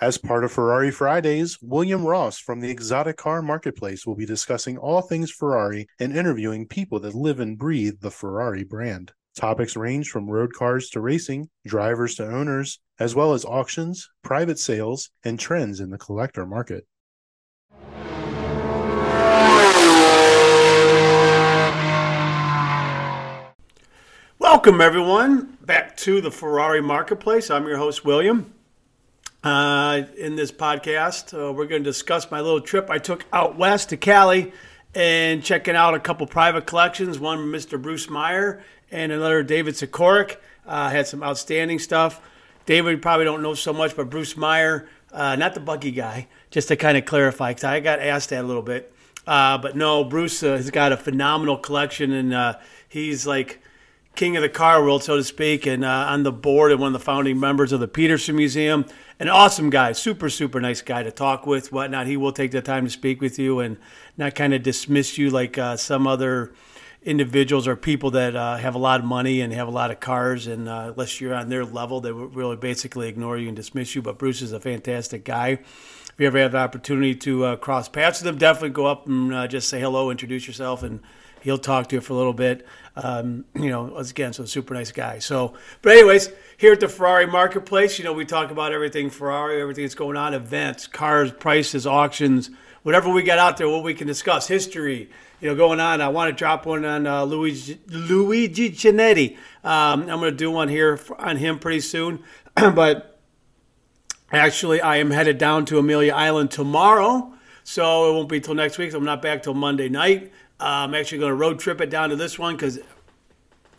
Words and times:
As 0.00 0.16
part 0.16 0.44
of 0.44 0.52
Ferrari 0.52 0.90
Fridays, 0.90 1.58
William 1.60 2.06
Ross 2.06 2.38
from 2.38 2.60
the 2.60 2.70
Exotic 2.70 3.18
Car 3.18 3.42
Marketplace 3.42 4.06
will 4.06 4.14
be 4.14 4.24
discussing 4.24 4.78
all 4.78 5.02
things 5.02 5.30
Ferrari 5.30 5.88
and 5.98 6.16
interviewing 6.16 6.66
people 6.66 6.98
that 7.00 7.14
live 7.14 7.38
and 7.38 7.58
breathe 7.58 8.00
the 8.00 8.10
Ferrari 8.10 8.64
brand. 8.64 9.12
Topics 9.36 9.76
range 9.76 10.08
from 10.08 10.30
road 10.30 10.54
cars 10.54 10.88
to 10.90 11.02
racing, 11.02 11.50
drivers 11.66 12.14
to 12.14 12.26
owners, 12.26 12.80
as 12.98 13.14
well 13.14 13.34
as 13.34 13.44
auctions, 13.44 14.08
private 14.22 14.58
sales, 14.58 15.10
and 15.22 15.38
trends 15.38 15.80
in 15.80 15.90
the 15.90 15.98
collector 15.98 16.46
market. 16.46 16.86
Welcome, 24.38 24.80
everyone, 24.80 25.58
back 25.60 25.94
to 25.98 26.22
the 26.22 26.30
Ferrari 26.30 26.80
Marketplace. 26.80 27.50
I'm 27.50 27.66
your 27.66 27.76
host, 27.76 28.06
William. 28.06 28.54
Uh, 29.42 30.02
in 30.18 30.36
this 30.36 30.52
podcast, 30.52 31.32
uh, 31.32 31.50
we're 31.50 31.66
going 31.66 31.82
to 31.82 31.90
discuss 31.90 32.30
my 32.30 32.40
little 32.40 32.60
trip 32.60 32.90
I 32.90 32.98
took 32.98 33.24
out 33.32 33.56
west 33.56 33.88
to 33.88 33.96
Cali 33.96 34.52
and 34.94 35.42
checking 35.42 35.74
out 35.74 35.94
a 35.94 36.00
couple 36.00 36.26
private 36.26 36.66
collections. 36.66 37.18
One 37.18 37.38
Mr. 37.46 37.80
Bruce 37.80 38.10
Meyer 38.10 38.62
and 38.90 39.10
another 39.10 39.42
David 39.42 39.76
Sydorick. 39.76 40.36
Uh, 40.66 40.90
had 40.90 41.06
some 41.06 41.22
outstanding 41.22 41.78
stuff. 41.78 42.20
David 42.66 43.00
probably 43.00 43.24
don't 43.24 43.42
know 43.42 43.54
so 43.54 43.72
much, 43.72 43.96
but 43.96 44.10
Bruce 44.10 44.36
Meyer, 44.36 44.88
uh, 45.10 45.36
not 45.36 45.54
the 45.54 45.60
buggy 45.60 45.90
guy, 45.90 46.28
just 46.50 46.68
to 46.68 46.76
kind 46.76 46.98
of 46.98 47.06
clarify, 47.06 47.52
because 47.52 47.64
I 47.64 47.80
got 47.80 47.98
asked 47.98 48.28
that 48.28 48.44
a 48.44 48.46
little 48.46 48.62
bit. 48.62 48.92
Uh, 49.26 49.56
but 49.56 49.74
no, 49.74 50.04
Bruce 50.04 50.42
uh, 50.42 50.56
has 50.56 50.70
got 50.70 50.92
a 50.92 50.98
phenomenal 50.98 51.56
collection, 51.56 52.12
and 52.12 52.56
he's 52.88 53.26
like 53.26 53.62
king 54.14 54.36
of 54.36 54.42
the 54.42 54.48
car 54.48 54.82
world, 54.82 55.02
so 55.02 55.16
to 55.16 55.24
speak, 55.24 55.66
and 55.66 55.84
uh, 55.84 56.06
on 56.08 56.22
the 56.22 56.32
board 56.32 56.72
and 56.72 56.80
one 56.80 56.88
of 56.88 57.00
the 57.00 57.04
founding 57.04 57.40
members 57.40 57.72
of 57.72 57.80
the 57.80 57.88
Petersen 57.88 58.36
Museum 58.36 58.84
an 59.20 59.28
awesome 59.28 59.68
guy, 59.68 59.92
super, 59.92 60.30
super 60.30 60.62
nice 60.62 60.80
guy 60.80 61.02
to 61.02 61.10
talk 61.10 61.46
with, 61.46 61.70
whatnot. 61.70 62.06
He 62.06 62.16
will 62.16 62.32
take 62.32 62.52
the 62.52 62.62
time 62.62 62.86
to 62.86 62.90
speak 62.90 63.20
with 63.20 63.38
you 63.38 63.60
and 63.60 63.76
not 64.16 64.34
kind 64.34 64.54
of 64.54 64.62
dismiss 64.62 65.18
you 65.18 65.28
like 65.28 65.58
uh, 65.58 65.76
some 65.76 66.06
other 66.06 66.54
individuals 67.02 67.68
or 67.68 67.76
people 67.76 68.10
that 68.12 68.34
uh, 68.34 68.56
have 68.56 68.74
a 68.74 68.78
lot 68.78 68.98
of 68.98 69.04
money 69.04 69.42
and 69.42 69.52
have 69.52 69.68
a 69.68 69.70
lot 69.70 69.90
of 69.90 70.00
cars. 70.00 70.46
And 70.46 70.70
uh, 70.70 70.92
unless 70.92 71.20
you're 71.20 71.34
on 71.34 71.50
their 71.50 71.66
level, 71.66 72.00
they 72.00 72.12
will 72.12 72.28
really 72.28 72.56
basically 72.56 73.08
ignore 73.08 73.36
you 73.36 73.48
and 73.48 73.56
dismiss 73.56 73.94
you. 73.94 74.00
But 74.00 74.18
Bruce 74.18 74.40
is 74.40 74.52
a 74.52 74.60
fantastic 74.60 75.22
guy. 75.22 75.50
If 75.50 76.14
you 76.16 76.26
ever 76.26 76.38
have 76.38 76.52
the 76.52 76.58
opportunity 76.58 77.14
to 77.16 77.44
uh, 77.44 77.56
cross 77.56 77.90
paths 77.90 78.22
with 78.22 78.28
him, 78.28 78.38
definitely 78.38 78.70
go 78.70 78.86
up 78.86 79.06
and 79.06 79.34
uh, 79.34 79.46
just 79.46 79.68
say 79.68 79.80
hello, 79.80 80.10
introduce 80.10 80.46
yourself, 80.46 80.82
and 80.82 81.00
he'll 81.40 81.58
talk 81.58 81.88
to 81.88 81.96
you 81.96 82.00
for 82.00 82.12
a 82.12 82.16
little 82.16 82.32
bit. 82.32 82.66
Um, 82.96 83.44
you 83.54 83.70
know, 83.70 83.96
again, 83.96 84.32
so 84.32 84.44
super 84.44 84.74
nice 84.74 84.92
guy. 84.92 85.18
So, 85.20 85.54
but 85.82 85.92
anyways, 85.92 86.30
here 86.56 86.72
at 86.72 86.80
the 86.80 86.88
Ferrari 86.88 87.26
Marketplace, 87.26 87.98
you 87.98 88.04
know, 88.04 88.12
we 88.12 88.24
talk 88.24 88.50
about 88.50 88.72
everything 88.72 89.10
Ferrari, 89.10 89.60
everything 89.60 89.84
that's 89.84 89.94
going 89.94 90.16
on, 90.16 90.34
events, 90.34 90.86
cars, 90.86 91.32
prices, 91.32 91.86
auctions, 91.86 92.50
whatever 92.82 93.10
we 93.10 93.22
got 93.22 93.38
out 93.38 93.56
there, 93.56 93.68
what 93.68 93.84
we 93.84 93.94
can 93.94 94.06
discuss, 94.06 94.48
history, 94.48 95.08
you 95.40 95.48
know, 95.48 95.54
going 95.54 95.80
on. 95.80 96.00
I 96.00 96.08
want 96.08 96.30
to 96.30 96.36
drop 96.36 96.66
one 96.66 96.84
on 96.84 97.06
uh, 97.06 97.24
Luigi, 97.24 97.80
Luigi 97.86 98.70
Chinetti. 98.70 99.36
Um, 99.64 100.02
I'm 100.02 100.20
going 100.20 100.32
to 100.32 100.32
do 100.32 100.50
one 100.50 100.68
here 100.68 100.98
on 101.18 101.36
him 101.36 101.58
pretty 101.58 101.80
soon, 101.80 102.22
but 102.54 103.18
actually, 104.32 104.80
I 104.80 104.96
am 104.96 105.10
headed 105.10 105.38
down 105.38 105.64
to 105.66 105.78
Amelia 105.78 106.12
Island 106.12 106.50
tomorrow. 106.50 107.34
So 107.62 108.10
it 108.10 108.14
won't 108.14 108.28
be 108.28 108.40
till 108.40 108.54
next 108.54 108.78
week. 108.78 108.90
So 108.90 108.98
I'm 108.98 109.04
not 109.04 109.22
back 109.22 109.44
till 109.44 109.54
Monday 109.54 109.88
night. 109.88 110.32
I'm 110.60 110.94
actually 110.94 111.18
going 111.18 111.30
to 111.30 111.36
road 111.36 111.58
trip 111.58 111.80
it 111.80 111.90
down 111.90 112.10
to 112.10 112.16
this 112.16 112.38
one 112.38 112.54
because 112.54 112.78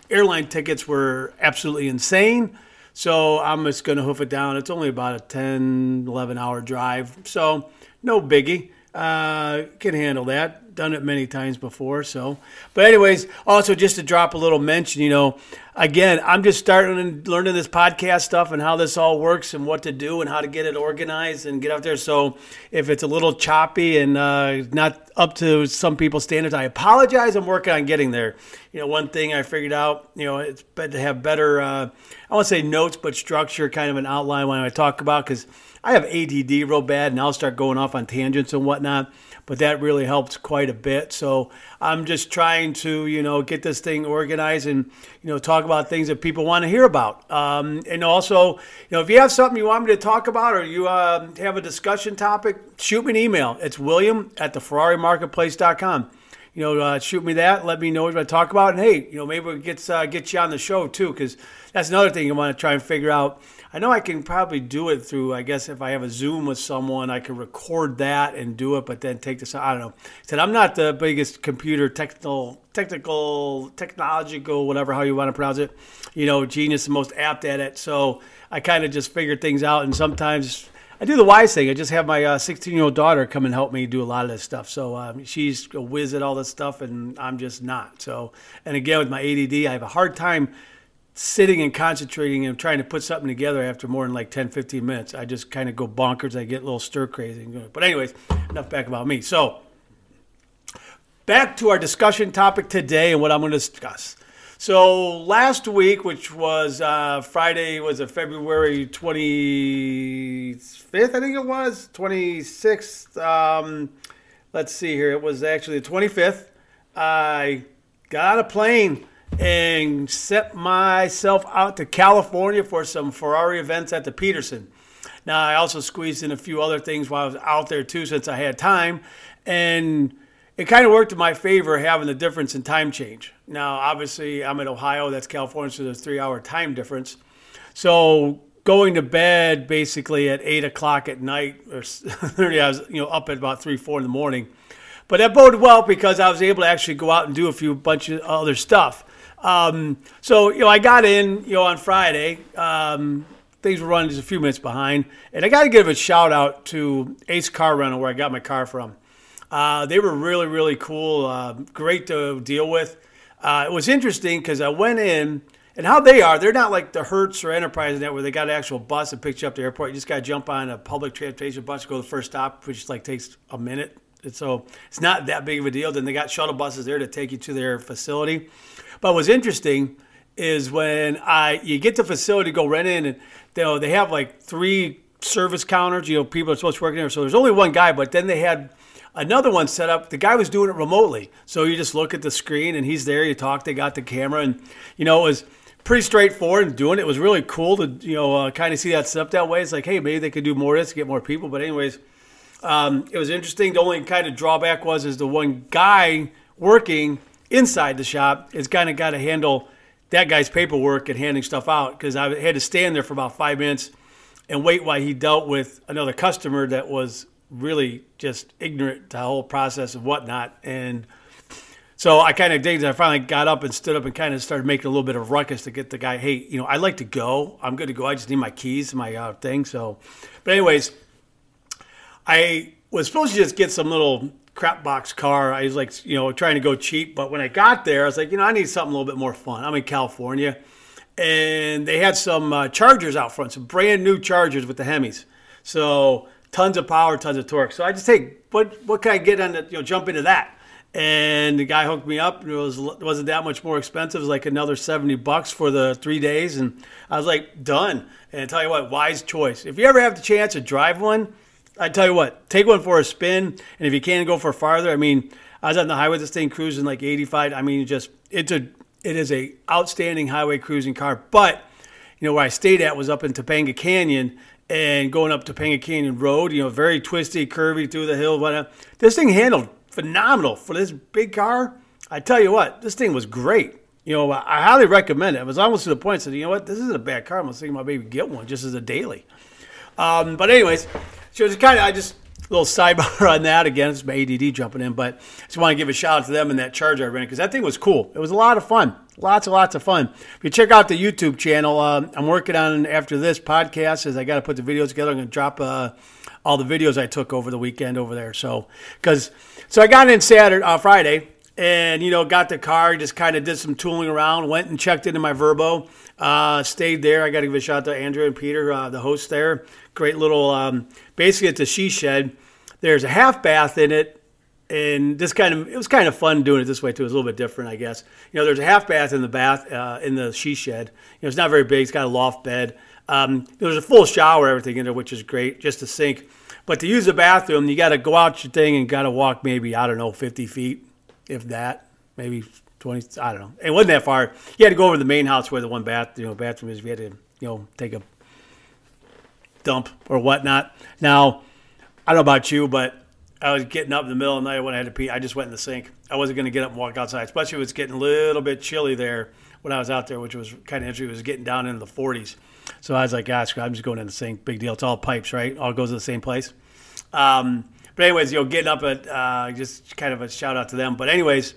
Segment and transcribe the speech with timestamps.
[0.09, 2.57] airline tickets were absolutely insane.
[2.93, 4.57] So I'm just going to hoof it down.
[4.57, 7.17] It's only about a 10, 11 hour drive.
[7.23, 7.69] So
[8.03, 8.71] no biggie.
[8.93, 12.03] Uh, can handle that done it many times before.
[12.03, 12.38] So,
[12.73, 15.38] but anyways, also just to drop a little mention, you know,
[15.75, 19.65] again, I'm just starting and learning this podcast stuff and how this all works and
[19.65, 21.97] what to do and how to get it organized and get out there.
[21.97, 22.37] So,
[22.71, 27.35] if it's a little choppy and uh, not up to some people's standards, I apologize.
[27.35, 28.35] I'm working on getting there.
[28.71, 31.89] You know, one thing I figured out, you know, it's better to have better, uh,
[32.29, 35.47] I won't say notes, but structure, kind of an outline when I talk about because
[35.83, 39.11] I have ADD real bad and I'll start going off on tangents and whatnot
[39.45, 41.11] but that really helped quite a bit.
[41.11, 44.89] So I'm just trying to, you know, get this thing organized and,
[45.21, 47.29] you know, talk about things that people want to hear about.
[47.31, 50.55] Um, and also, you know, if you have something you want me to talk about
[50.55, 53.57] or you uh, have a discussion topic, shoot me an email.
[53.61, 54.61] It's william at the
[54.97, 56.09] Marketplace.com.
[56.53, 57.66] You know, uh, shoot me that.
[57.66, 58.72] Let me know what I talk about.
[58.72, 61.38] And hey, you know, maybe we get uh, get you on the show too, because
[61.72, 63.41] that's another thing you want to try and figure out
[63.73, 66.45] I know I can probably do it through, I guess, if I have a Zoom
[66.45, 69.56] with someone, I can record that and do it, but then take this.
[69.56, 69.94] I don't know.
[70.28, 75.57] Said I'm not the biggest computer technical, technical, technological, whatever how you want to pronounce
[75.57, 75.72] it.
[76.13, 77.78] You know, genius, the most apt at it.
[77.78, 80.68] So I kind of just figure things out, and sometimes.
[81.01, 81.67] I do the wise thing.
[81.67, 84.06] I just have my 16 uh, year old daughter come and help me do a
[84.06, 84.69] lot of this stuff.
[84.69, 88.00] So um, she's a whiz at all this stuff, and I'm just not.
[88.03, 88.34] So,
[88.66, 90.53] and again, with my ADD, I have a hard time
[91.16, 94.85] sitting and concentrating and trying to put something together after more than like 10, 15
[94.85, 95.16] minutes.
[95.16, 96.39] I just kind of go bonkers.
[96.39, 97.45] I get a little stir crazy.
[97.73, 98.13] But, anyways,
[98.51, 99.22] enough back about me.
[99.22, 99.57] So,
[101.25, 104.18] back to our discussion topic today and what I'm going to discuss.
[104.63, 110.85] So, last week, which was uh, Friday, was a February 25th?
[110.94, 113.17] I think it was 26th.
[113.17, 113.89] Um,
[114.53, 115.13] let's see here.
[115.13, 116.50] It was actually the 25th.
[116.95, 117.63] I
[118.11, 119.07] got a plane
[119.39, 124.71] and set myself out to California for some Ferrari events at the Petersen.
[125.25, 128.05] Now, I also squeezed in a few other things while I was out there too,
[128.05, 129.01] since I had time.
[129.44, 130.13] And
[130.57, 133.34] it kind of worked in my favor having the difference in time change.
[133.47, 137.17] Now, obviously, I'm in Ohio, that's California, so there's three hour time difference.
[137.73, 143.01] So going to bed basically at eight o'clock at night, or 30, I was you
[143.01, 144.48] know up at about three, four in the morning.
[145.07, 147.53] But that boded well because I was able to actually go out and do a
[147.53, 149.03] few bunch of other stuff.
[149.39, 152.39] Um, so you know, I got in you know on Friday.
[152.56, 153.25] Um,
[153.62, 156.31] things were running just a few minutes behind, and I got to give a shout
[156.31, 158.95] out to Ace Car Rental where I got my car from.
[159.51, 162.98] Uh, they were really really cool, uh, great to deal with.
[163.42, 165.42] Uh, it was interesting because I went in.
[165.77, 168.50] And how they are, they're not like the Hertz or Enterprise Net where they got
[168.50, 169.92] an actual bus that picks you up to the airport.
[169.92, 172.31] You just got to jump on a public transportation bus to go to the first
[172.31, 173.98] stop, which like takes a minute.
[174.24, 175.92] And so it's not that big of a deal.
[175.94, 178.50] Then they got shuttle buses there to take you to their facility.
[179.00, 179.95] But what's interesting
[180.38, 183.19] is when I you get to facility, go rent in, and
[183.53, 186.07] they they have like three service counters.
[186.09, 187.09] You know, people are supposed to work in there.
[187.09, 188.71] So there's only one guy, but then they had
[189.16, 190.10] another one set up.
[190.10, 193.06] The guy was doing it remotely, so you just look at the screen and he's
[193.06, 193.24] there.
[193.24, 193.63] You talk.
[193.63, 194.62] They got the camera, and
[194.98, 195.46] you know it was
[195.84, 197.04] pretty straightforward and doing it.
[197.04, 199.48] it was really cool to you know uh, kind of see that set up that
[199.48, 199.62] way.
[199.62, 201.50] It's like, hey, maybe they could do more of this to get more people.
[201.50, 202.00] But anyways,
[202.63, 203.74] um, it was interesting.
[203.74, 207.19] The only kind of drawback was is the one guy working
[207.50, 209.68] inside the shop is kind of got to handle
[210.12, 213.36] that guy's paperwork and handing stuff out because I had to stand there for about
[213.36, 213.92] five minutes
[214.50, 219.24] and wait while he dealt with another customer that was really just ignorant to the
[219.24, 220.57] whole process and whatnot.
[220.63, 221.06] And
[221.95, 222.83] so I kind of did.
[222.83, 225.15] I finally got up and stood up and kind of started making a little bit
[225.15, 226.18] of ruckus to get the guy.
[226.18, 227.59] Hey, you know, I'd like to go.
[227.62, 228.07] I'm good to go.
[228.07, 229.65] I just need my keys, my uh, thing.
[229.65, 229.98] So,
[230.44, 230.92] but anyways,
[232.25, 235.53] I was supposed to just get some little crap box car.
[235.53, 237.15] I was like, you know, trying to go cheap.
[237.15, 239.12] But when I got there, I was like, you know, I need something a little
[239.12, 239.63] bit more fun.
[239.63, 240.57] I'm in California
[241.18, 245.25] and they had some uh, chargers out front, some brand new chargers with the Hemis.
[245.63, 247.71] So tons of power, tons of torque.
[247.71, 250.24] So I just take what what can I get on the you know jump into
[250.24, 250.57] that.
[250.94, 252.45] And the guy hooked me up.
[252.45, 254.19] It was wasn't that much more expensive.
[254.19, 258.09] It was like another seventy bucks for the three days, and I was like done.
[258.33, 259.65] And I tell you what, wise choice.
[259.65, 261.33] If you ever have the chance to drive one,
[261.80, 263.45] I tell you what, take one for a spin.
[263.45, 265.31] And if you can go for farther, I mean,
[265.63, 267.53] I was on the highway this thing cruising like eighty five.
[267.53, 268.68] I mean, just it's a
[269.06, 271.24] it is a outstanding highway cruising car.
[271.31, 271.63] But
[272.19, 274.38] you know where I stayed at was up in Topanga Canyon
[274.71, 276.53] and going up to Topanga Canyon Road.
[276.53, 278.39] You know, very twisty, curvy through the hill.
[278.39, 281.75] But this thing handled phenomenal for this big car.
[282.09, 283.75] I tell you what, this thing was great.
[284.06, 285.39] You know, I highly recommend it.
[285.39, 287.39] I was almost to the point that you know what, this isn't a bad car.
[287.39, 289.25] I'm thinking my baby get one just as a daily.
[289.97, 290.88] Um, but anyways,
[291.31, 292.15] so it's kind of I just
[292.51, 293.89] little sidebar on that again.
[293.89, 296.31] It's my ADD jumping in, but I just want to give a shout out to
[296.31, 298.12] them and that charger I ran because that thing was cool.
[298.13, 300.09] It was a lot of fun, lots and lots of fun.
[300.13, 304.18] If you check out the YouTube channel, uh, I'm working on after this podcast as
[304.18, 305.12] I got to put the videos together.
[305.12, 305.92] I'm going to drop uh,
[306.44, 308.33] all the videos I took over the weekend over there.
[308.33, 308.68] So
[309.01, 309.31] because
[309.69, 311.30] so I got in Saturday, uh, Friday.
[311.57, 314.80] And you know, got the car, just kind of did some tooling around, went and
[314.80, 315.89] checked into my Vrbo
[316.21, 317.24] uh, stayed there.
[317.24, 319.65] I got to give a shout out to Andrew and Peter, uh, the hosts there.
[319.95, 322.38] Great little, um, basically, it's a she shed
[322.81, 324.22] there's a half bath in it,
[324.69, 327.04] and this kind of it was kind of fun doing it this way too.
[327.04, 328.04] It was a little bit different, I guess.
[328.31, 330.88] You know, there's a half bath in the bath uh, in the she shed.
[330.89, 331.83] You know, it's not very big.
[331.83, 332.78] It's got a loft bed.
[333.07, 336.30] Um, there's a full shower, everything in there, which is great, just a sink.
[336.66, 339.12] But to use the bathroom, you got to go out your thing and got to
[339.12, 340.86] walk maybe I don't know 50 feet,
[341.27, 342.44] if that, maybe
[342.80, 343.19] 20.
[343.19, 343.54] I don't know.
[343.62, 344.34] It wasn't that far.
[344.57, 346.36] You had to go over to the main house where the one bath, you know,
[346.36, 346.81] bathroom is.
[346.81, 348.01] We had to, you know, take a
[349.63, 350.74] dump or whatnot.
[351.01, 351.42] Now
[352.12, 352.94] I don't know about you, but
[353.42, 355.10] I was getting up in the middle of the night when I had to pee.
[355.10, 355.92] I just went in the sink.
[356.10, 358.42] I wasn't going to get up and walk outside, especially it was getting a little
[358.42, 359.31] bit chilly there
[359.62, 361.08] when I was out there, which was kind of interesting.
[361.08, 362.36] It was getting down into the 40s.
[362.81, 364.44] So I was like, gosh, I'm just going in the sink.
[364.44, 364.74] Big deal.
[364.74, 365.58] It's all pipes, right?
[365.58, 366.52] All goes to the same place.
[367.13, 370.68] Um, but anyways, you know, getting up at uh, just kind of a shout out
[370.68, 370.98] to them.
[370.98, 371.54] But anyways,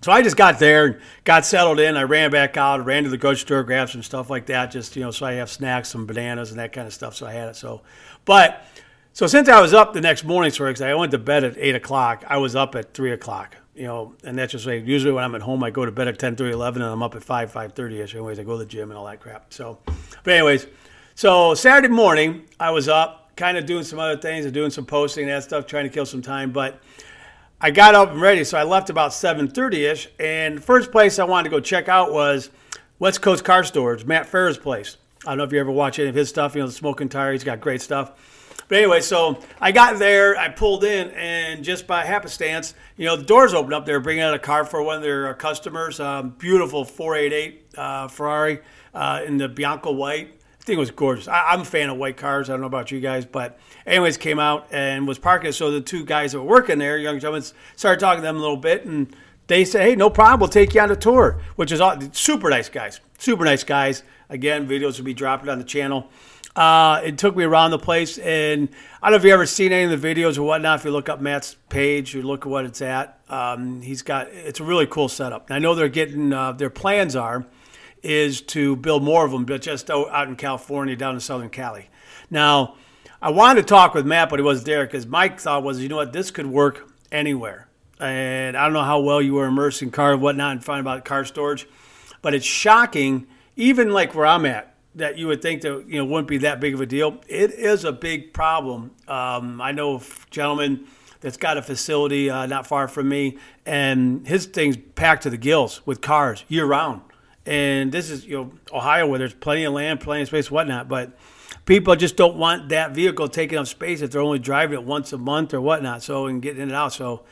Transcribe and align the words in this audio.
so 0.00 0.10
I 0.12 0.22
just 0.22 0.38
got 0.38 0.60
there, 0.60 1.00
got 1.24 1.44
settled 1.44 1.78
in. 1.78 1.94
I 1.98 2.04
ran 2.04 2.30
back 2.30 2.56
out, 2.56 2.82
ran 2.86 3.04
to 3.04 3.10
the 3.10 3.18
grocery 3.18 3.42
store, 3.42 3.64
grabbed 3.64 3.90
some 3.90 4.02
stuff 4.02 4.30
like 4.30 4.46
that, 4.46 4.70
just 4.70 4.96
you 4.96 5.02
know, 5.02 5.10
so 5.10 5.26
I 5.26 5.34
have 5.34 5.50
snacks, 5.50 5.90
some 5.90 6.06
bananas, 6.06 6.50
and 6.50 6.58
that 6.58 6.72
kind 6.72 6.86
of 6.86 6.94
stuff. 6.94 7.14
So 7.14 7.26
I 7.26 7.32
had 7.32 7.50
it. 7.50 7.56
So, 7.56 7.82
but 8.24 8.64
so 9.12 9.26
since 9.26 9.48
I 9.48 9.60
was 9.60 9.74
up 9.74 9.92
the 9.92 10.00
next 10.00 10.24
morning, 10.24 10.50
sorry, 10.50 10.74
I 10.82 10.94
went 10.94 11.12
to 11.12 11.18
bed 11.18 11.44
at 11.44 11.56
eight 11.58 11.74
o'clock, 11.74 12.24
I 12.26 12.38
was 12.38 12.56
up 12.56 12.74
at 12.74 12.94
three 12.94 13.12
o'clock. 13.12 13.56
You 13.74 13.84
know, 13.84 14.14
and 14.22 14.36
that's 14.36 14.52
just 14.52 14.66
like 14.66 14.86
usually 14.86 15.12
when 15.12 15.24
I'm 15.24 15.34
at 15.34 15.40
home, 15.40 15.64
I 15.64 15.70
go 15.70 15.86
to 15.86 15.90
bed 15.90 16.06
at 16.06 16.18
10, 16.18 16.36
30, 16.36 16.52
11, 16.52 16.82
and 16.82 16.90
I'm 16.90 17.02
up 17.02 17.14
at 17.14 17.24
five, 17.24 17.50
five 17.50 17.72
thirty 17.72 18.00
ish. 18.00 18.14
Anyways, 18.14 18.38
I 18.38 18.42
go 18.42 18.52
to 18.52 18.58
the 18.58 18.66
gym 18.66 18.90
and 18.90 18.98
all 18.98 19.06
that 19.06 19.20
crap. 19.20 19.52
So, 19.52 19.78
but 20.24 20.34
anyways, 20.34 20.66
so 21.14 21.54
Saturday 21.54 21.88
morning, 21.88 22.42
I 22.60 22.70
was 22.70 22.88
up, 22.88 23.34
kind 23.36 23.56
of 23.56 23.64
doing 23.64 23.84
some 23.84 23.98
other 23.98 24.16
things 24.16 24.44
and 24.44 24.52
doing 24.52 24.70
some 24.70 24.84
posting 24.84 25.24
and 25.24 25.32
that 25.32 25.44
stuff, 25.44 25.66
trying 25.66 25.84
to 25.84 25.90
kill 25.90 26.04
some 26.04 26.20
time. 26.20 26.52
But 26.52 26.80
I 27.62 27.70
got 27.70 27.94
up 27.94 28.10
and 28.10 28.20
ready, 28.20 28.44
so 28.44 28.58
I 28.58 28.62
left 28.64 28.90
about 28.90 29.14
seven 29.14 29.48
thirty 29.48 29.86
ish. 29.86 30.08
And 30.20 30.58
the 30.58 30.62
first 30.62 30.92
place 30.92 31.18
I 31.18 31.24
wanted 31.24 31.44
to 31.48 31.56
go 31.56 31.60
check 31.60 31.88
out 31.88 32.12
was 32.12 32.50
West 32.98 33.22
Coast 33.22 33.42
Car 33.42 33.64
Storage, 33.64 34.04
Matt 34.04 34.30
Farah's 34.30 34.58
place. 34.58 34.98
I 35.24 35.30
don't 35.30 35.38
know 35.38 35.44
if 35.44 35.52
you 35.52 35.60
ever 35.60 35.70
watch 35.70 35.98
any 35.98 36.08
of 36.08 36.14
his 36.14 36.28
stuff. 36.28 36.54
You 36.54 36.60
know, 36.60 36.66
the 36.66 36.72
smoking 36.72 37.08
tire. 37.08 37.32
He's 37.32 37.44
got 37.44 37.60
great 37.60 37.80
stuff. 37.80 38.41
But 38.68 38.78
anyway, 38.78 39.00
so 39.00 39.38
I 39.60 39.72
got 39.72 39.98
there, 39.98 40.36
I 40.36 40.48
pulled 40.48 40.84
in, 40.84 41.10
and 41.10 41.64
just 41.64 41.86
by 41.86 42.04
happenstance, 42.04 42.74
you 42.96 43.06
know, 43.06 43.16
the 43.16 43.24
doors 43.24 43.54
opened 43.54 43.74
up. 43.74 43.86
They 43.86 43.92
were 43.92 44.00
bringing 44.00 44.22
out 44.22 44.34
a 44.34 44.38
car 44.38 44.64
for 44.64 44.82
one 44.82 44.96
of 44.96 45.02
their 45.02 45.28
uh, 45.28 45.34
customers. 45.34 46.00
Um, 46.00 46.30
beautiful 46.30 46.84
488 46.84 47.64
uh, 47.76 48.08
Ferrari 48.08 48.60
uh, 48.94 49.22
in 49.26 49.36
the 49.36 49.48
Bianco 49.48 49.92
white. 49.92 50.38
I 50.62 50.64
think 50.64 50.76
it 50.76 50.80
was 50.80 50.92
gorgeous. 50.92 51.26
I, 51.26 51.54
am 51.54 51.62
a 51.62 51.64
fan 51.64 51.90
of 51.90 51.96
white 51.96 52.16
cars. 52.16 52.48
I 52.48 52.52
don't 52.52 52.60
know 52.60 52.68
about 52.68 52.92
you 52.92 53.00
guys, 53.00 53.26
but 53.26 53.58
anyways, 53.84 54.16
came 54.16 54.38
out 54.38 54.68
and 54.70 55.08
was 55.08 55.18
parking. 55.18 55.50
So 55.50 55.72
the 55.72 55.80
two 55.80 56.04
guys 56.04 56.32
that 56.32 56.40
were 56.40 56.46
working 56.46 56.78
there, 56.78 56.96
young 56.98 57.18
gentlemen, 57.18 57.42
started 57.74 57.98
talking 57.98 58.20
to 58.20 58.22
them 58.22 58.36
a 58.36 58.40
little 58.40 58.56
bit, 58.56 58.84
and 58.84 59.12
they 59.48 59.64
said, 59.64 59.82
"Hey, 59.82 59.96
no 59.96 60.08
problem. 60.08 60.38
We'll 60.38 60.48
take 60.48 60.72
you 60.72 60.80
on 60.80 60.88
a 60.88 60.94
tour," 60.94 61.40
which 61.56 61.72
is 61.72 61.80
all, 61.80 61.98
super 62.12 62.48
nice 62.48 62.68
guys. 62.68 63.00
Super 63.18 63.44
nice 63.44 63.64
guys. 63.64 64.04
Again, 64.30 64.68
videos 64.68 64.98
will 64.98 65.04
be 65.04 65.14
dropping 65.14 65.48
on 65.48 65.58
the 65.58 65.64
channel. 65.64 66.08
Uh, 66.54 67.00
it 67.02 67.16
took 67.16 67.34
me 67.34 67.44
around 67.44 67.70
the 67.70 67.78
place, 67.78 68.18
and 68.18 68.68
I 69.02 69.06
don't 69.06 69.12
know 69.12 69.16
if 69.16 69.24
you've 69.24 69.32
ever 69.32 69.46
seen 69.46 69.72
any 69.72 69.92
of 69.92 70.00
the 70.00 70.14
videos 70.14 70.36
or 70.36 70.42
whatnot. 70.42 70.80
If 70.80 70.84
you 70.84 70.90
look 70.90 71.08
up 71.08 71.20
Matt's 71.20 71.56
page, 71.70 72.14
you 72.14 72.22
look 72.22 72.44
at 72.44 72.50
what 72.50 72.66
it's 72.66 72.82
at. 72.82 73.18
Um, 73.30 73.80
he's 73.80 74.02
got 74.02 74.28
it's 74.28 74.60
a 74.60 74.64
really 74.64 74.86
cool 74.86 75.08
setup. 75.08 75.46
I 75.50 75.58
know 75.58 75.74
they're 75.74 75.88
getting 75.88 76.32
uh, 76.32 76.52
their 76.52 76.70
plans 76.70 77.16
are 77.16 77.46
is 78.02 78.40
to 78.40 78.76
build 78.76 79.02
more 79.02 79.24
of 79.24 79.30
them, 79.30 79.44
but 79.44 79.62
just 79.62 79.88
out 79.88 80.28
in 80.28 80.36
California, 80.36 80.96
down 80.96 81.14
in 81.14 81.20
Southern 81.20 81.48
Cali. 81.48 81.88
Now, 82.30 82.74
I 83.22 83.30
wanted 83.30 83.62
to 83.62 83.66
talk 83.66 83.94
with 83.94 84.04
Matt, 84.04 84.28
but 84.28 84.40
he 84.40 84.42
wasn't 84.42 84.66
there 84.66 84.84
because 84.84 85.06
my 85.06 85.28
thought 85.28 85.62
was, 85.62 85.80
you 85.80 85.88
know 85.88 85.96
what, 85.96 86.12
this 86.12 86.32
could 86.32 86.46
work 86.46 86.92
anywhere. 87.12 87.68
And 88.00 88.56
I 88.56 88.64
don't 88.64 88.72
know 88.72 88.82
how 88.82 88.98
well 89.00 89.22
you 89.22 89.34
were 89.34 89.46
immersed 89.46 89.82
in 89.82 89.92
car 89.92 90.14
and 90.14 90.20
whatnot 90.20 90.50
and 90.50 90.64
find 90.64 90.80
about 90.80 91.04
car 91.04 91.24
storage, 91.24 91.68
but 92.20 92.34
it's 92.34 92.44
shocking, 92.44 93.28
even 93.54 93.92
like 93.92 94.16
where 94.16 94.26
I'm 94.26 94.44
at 94.44 94.71
that 94.94 95.18
you 95.18 95.26
would 95.26 95.42
think 95.42 95.62
that 95.62 95.84
you 95.88 95.98
know 95.98 96.04
wouldn't 96.04 96.28
be 96.28 96.38
that 96.38 96.60
big 96.60 96.74
of 96.74 96.80
a 96.80 96.86
deal. 96.86 97.20
It 97.28 97.52
is 97.52 97.84
a 97.84 97.92
big 97.92 98.32
problem. 98.32 98.92
Um, 99.08 99.60
I 99.60 99.72
know 99.72 99.96
a 99.96 100.00
gentleman 100.30 100.86
that's 101.20 101.36
got 101.36 101.56
a 101.56 101.62
facility 101.62 102.28
uh, 102.28 102.46
not 102.46 102.66
far 102.66 102.88
from 102.88 103.08
me, 103.08 103.38
and 103.64 104.26
his 104.26 104.46
thing's 104.46 104.76
packed 104.94 105.22
to 105.22 105.30
the 105.30 105.36
gills 105.36 105.84
with 105.86 106.00
cars 106.00 106.44
year 106.48 106.66
round. 106.66 107.00
And 107.46 107.90
this 107.90 108.10
is 108.10 108.26
you 108.26 108.36
know 108.36 108.52
Ohio 108.72 109.06
where 109.06 109.18
there's 109.18 109.34
plenty 109.34 109.64
of 109.64 109.72
land, 109.72 110.00
plenty 110.00 110.22
of 110.22 110.28
space, 110.28 110.50
whatnot. 110.50 110.88
But 110.88 111.16
people 111.64 111.96
just 111.96 112.16
don't 112.16 112.36
want 112.36 112.68
that 112.68 112.92
vehicle 112.92 113.28
taking 113.28 113.58
up 113.58 113.66
space 113.66 114.02
if 114.02 114.10
they're 114.10 114.20
only 114.20 114.38
driving 114.38 114.78
it 114.78 114.84
once 114.84 115.12
a 115.12 115.18
month 115.18 115.54
or 115.54 115.60
whatnot. 115.60 116.02
So 116.02 116.26
and 116.26 116.42
getting 116.42 116.62
in 116.62 116.68
and 116.68 116.76
out. 116.76 116.92
So 116.92 117.24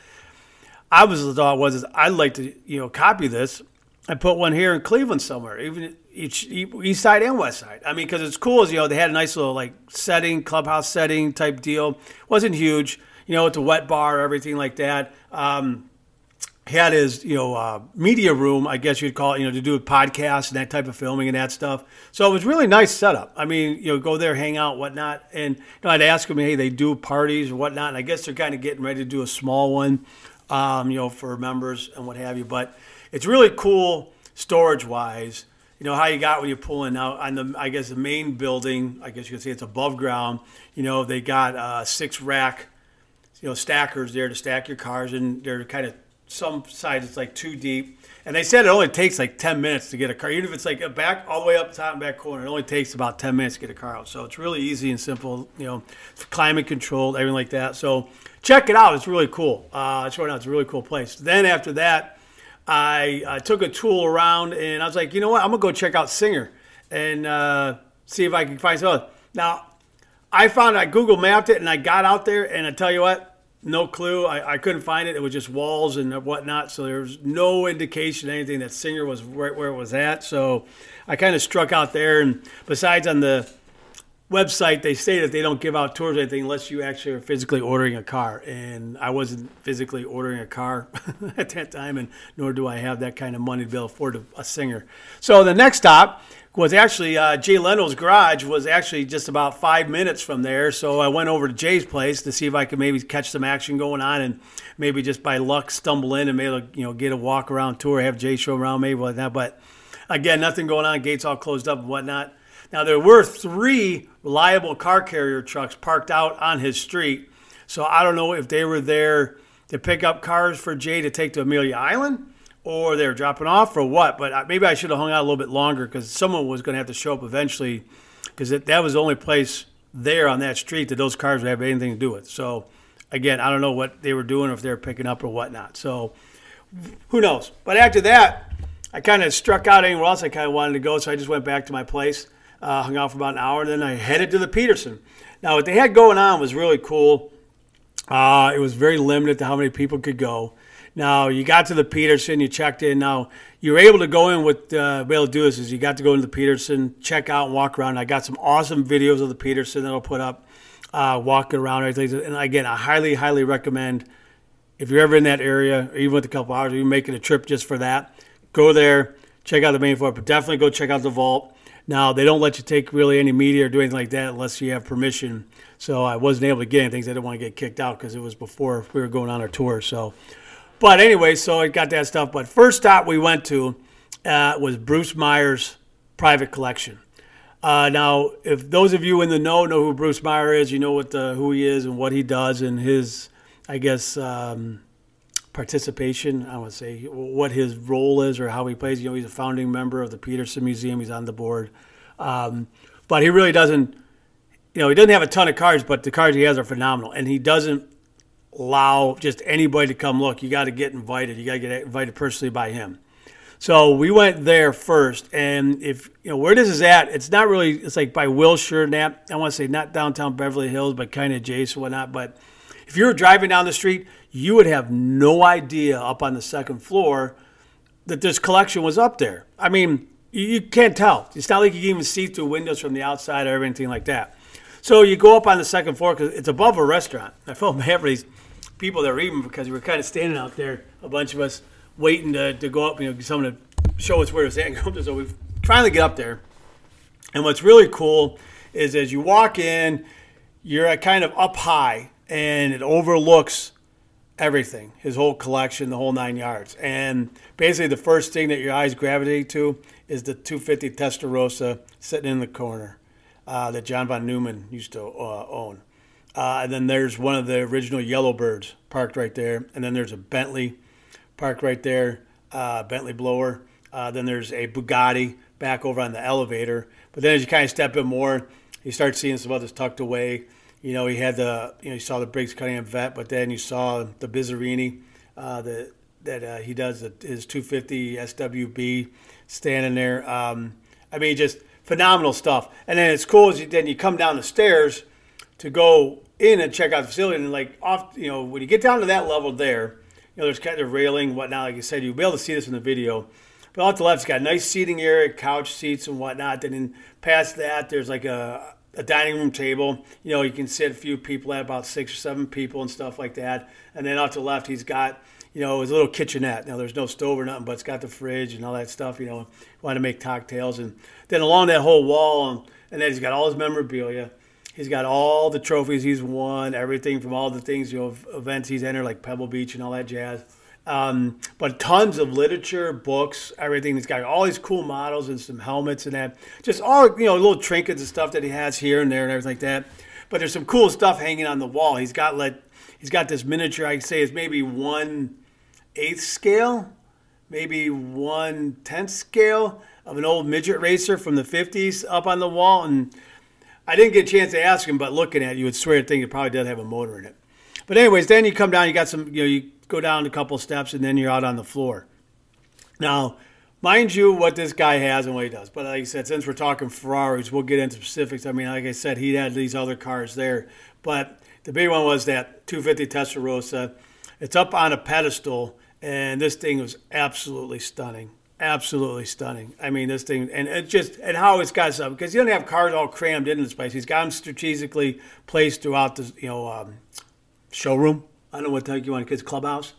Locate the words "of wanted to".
140.47-140.79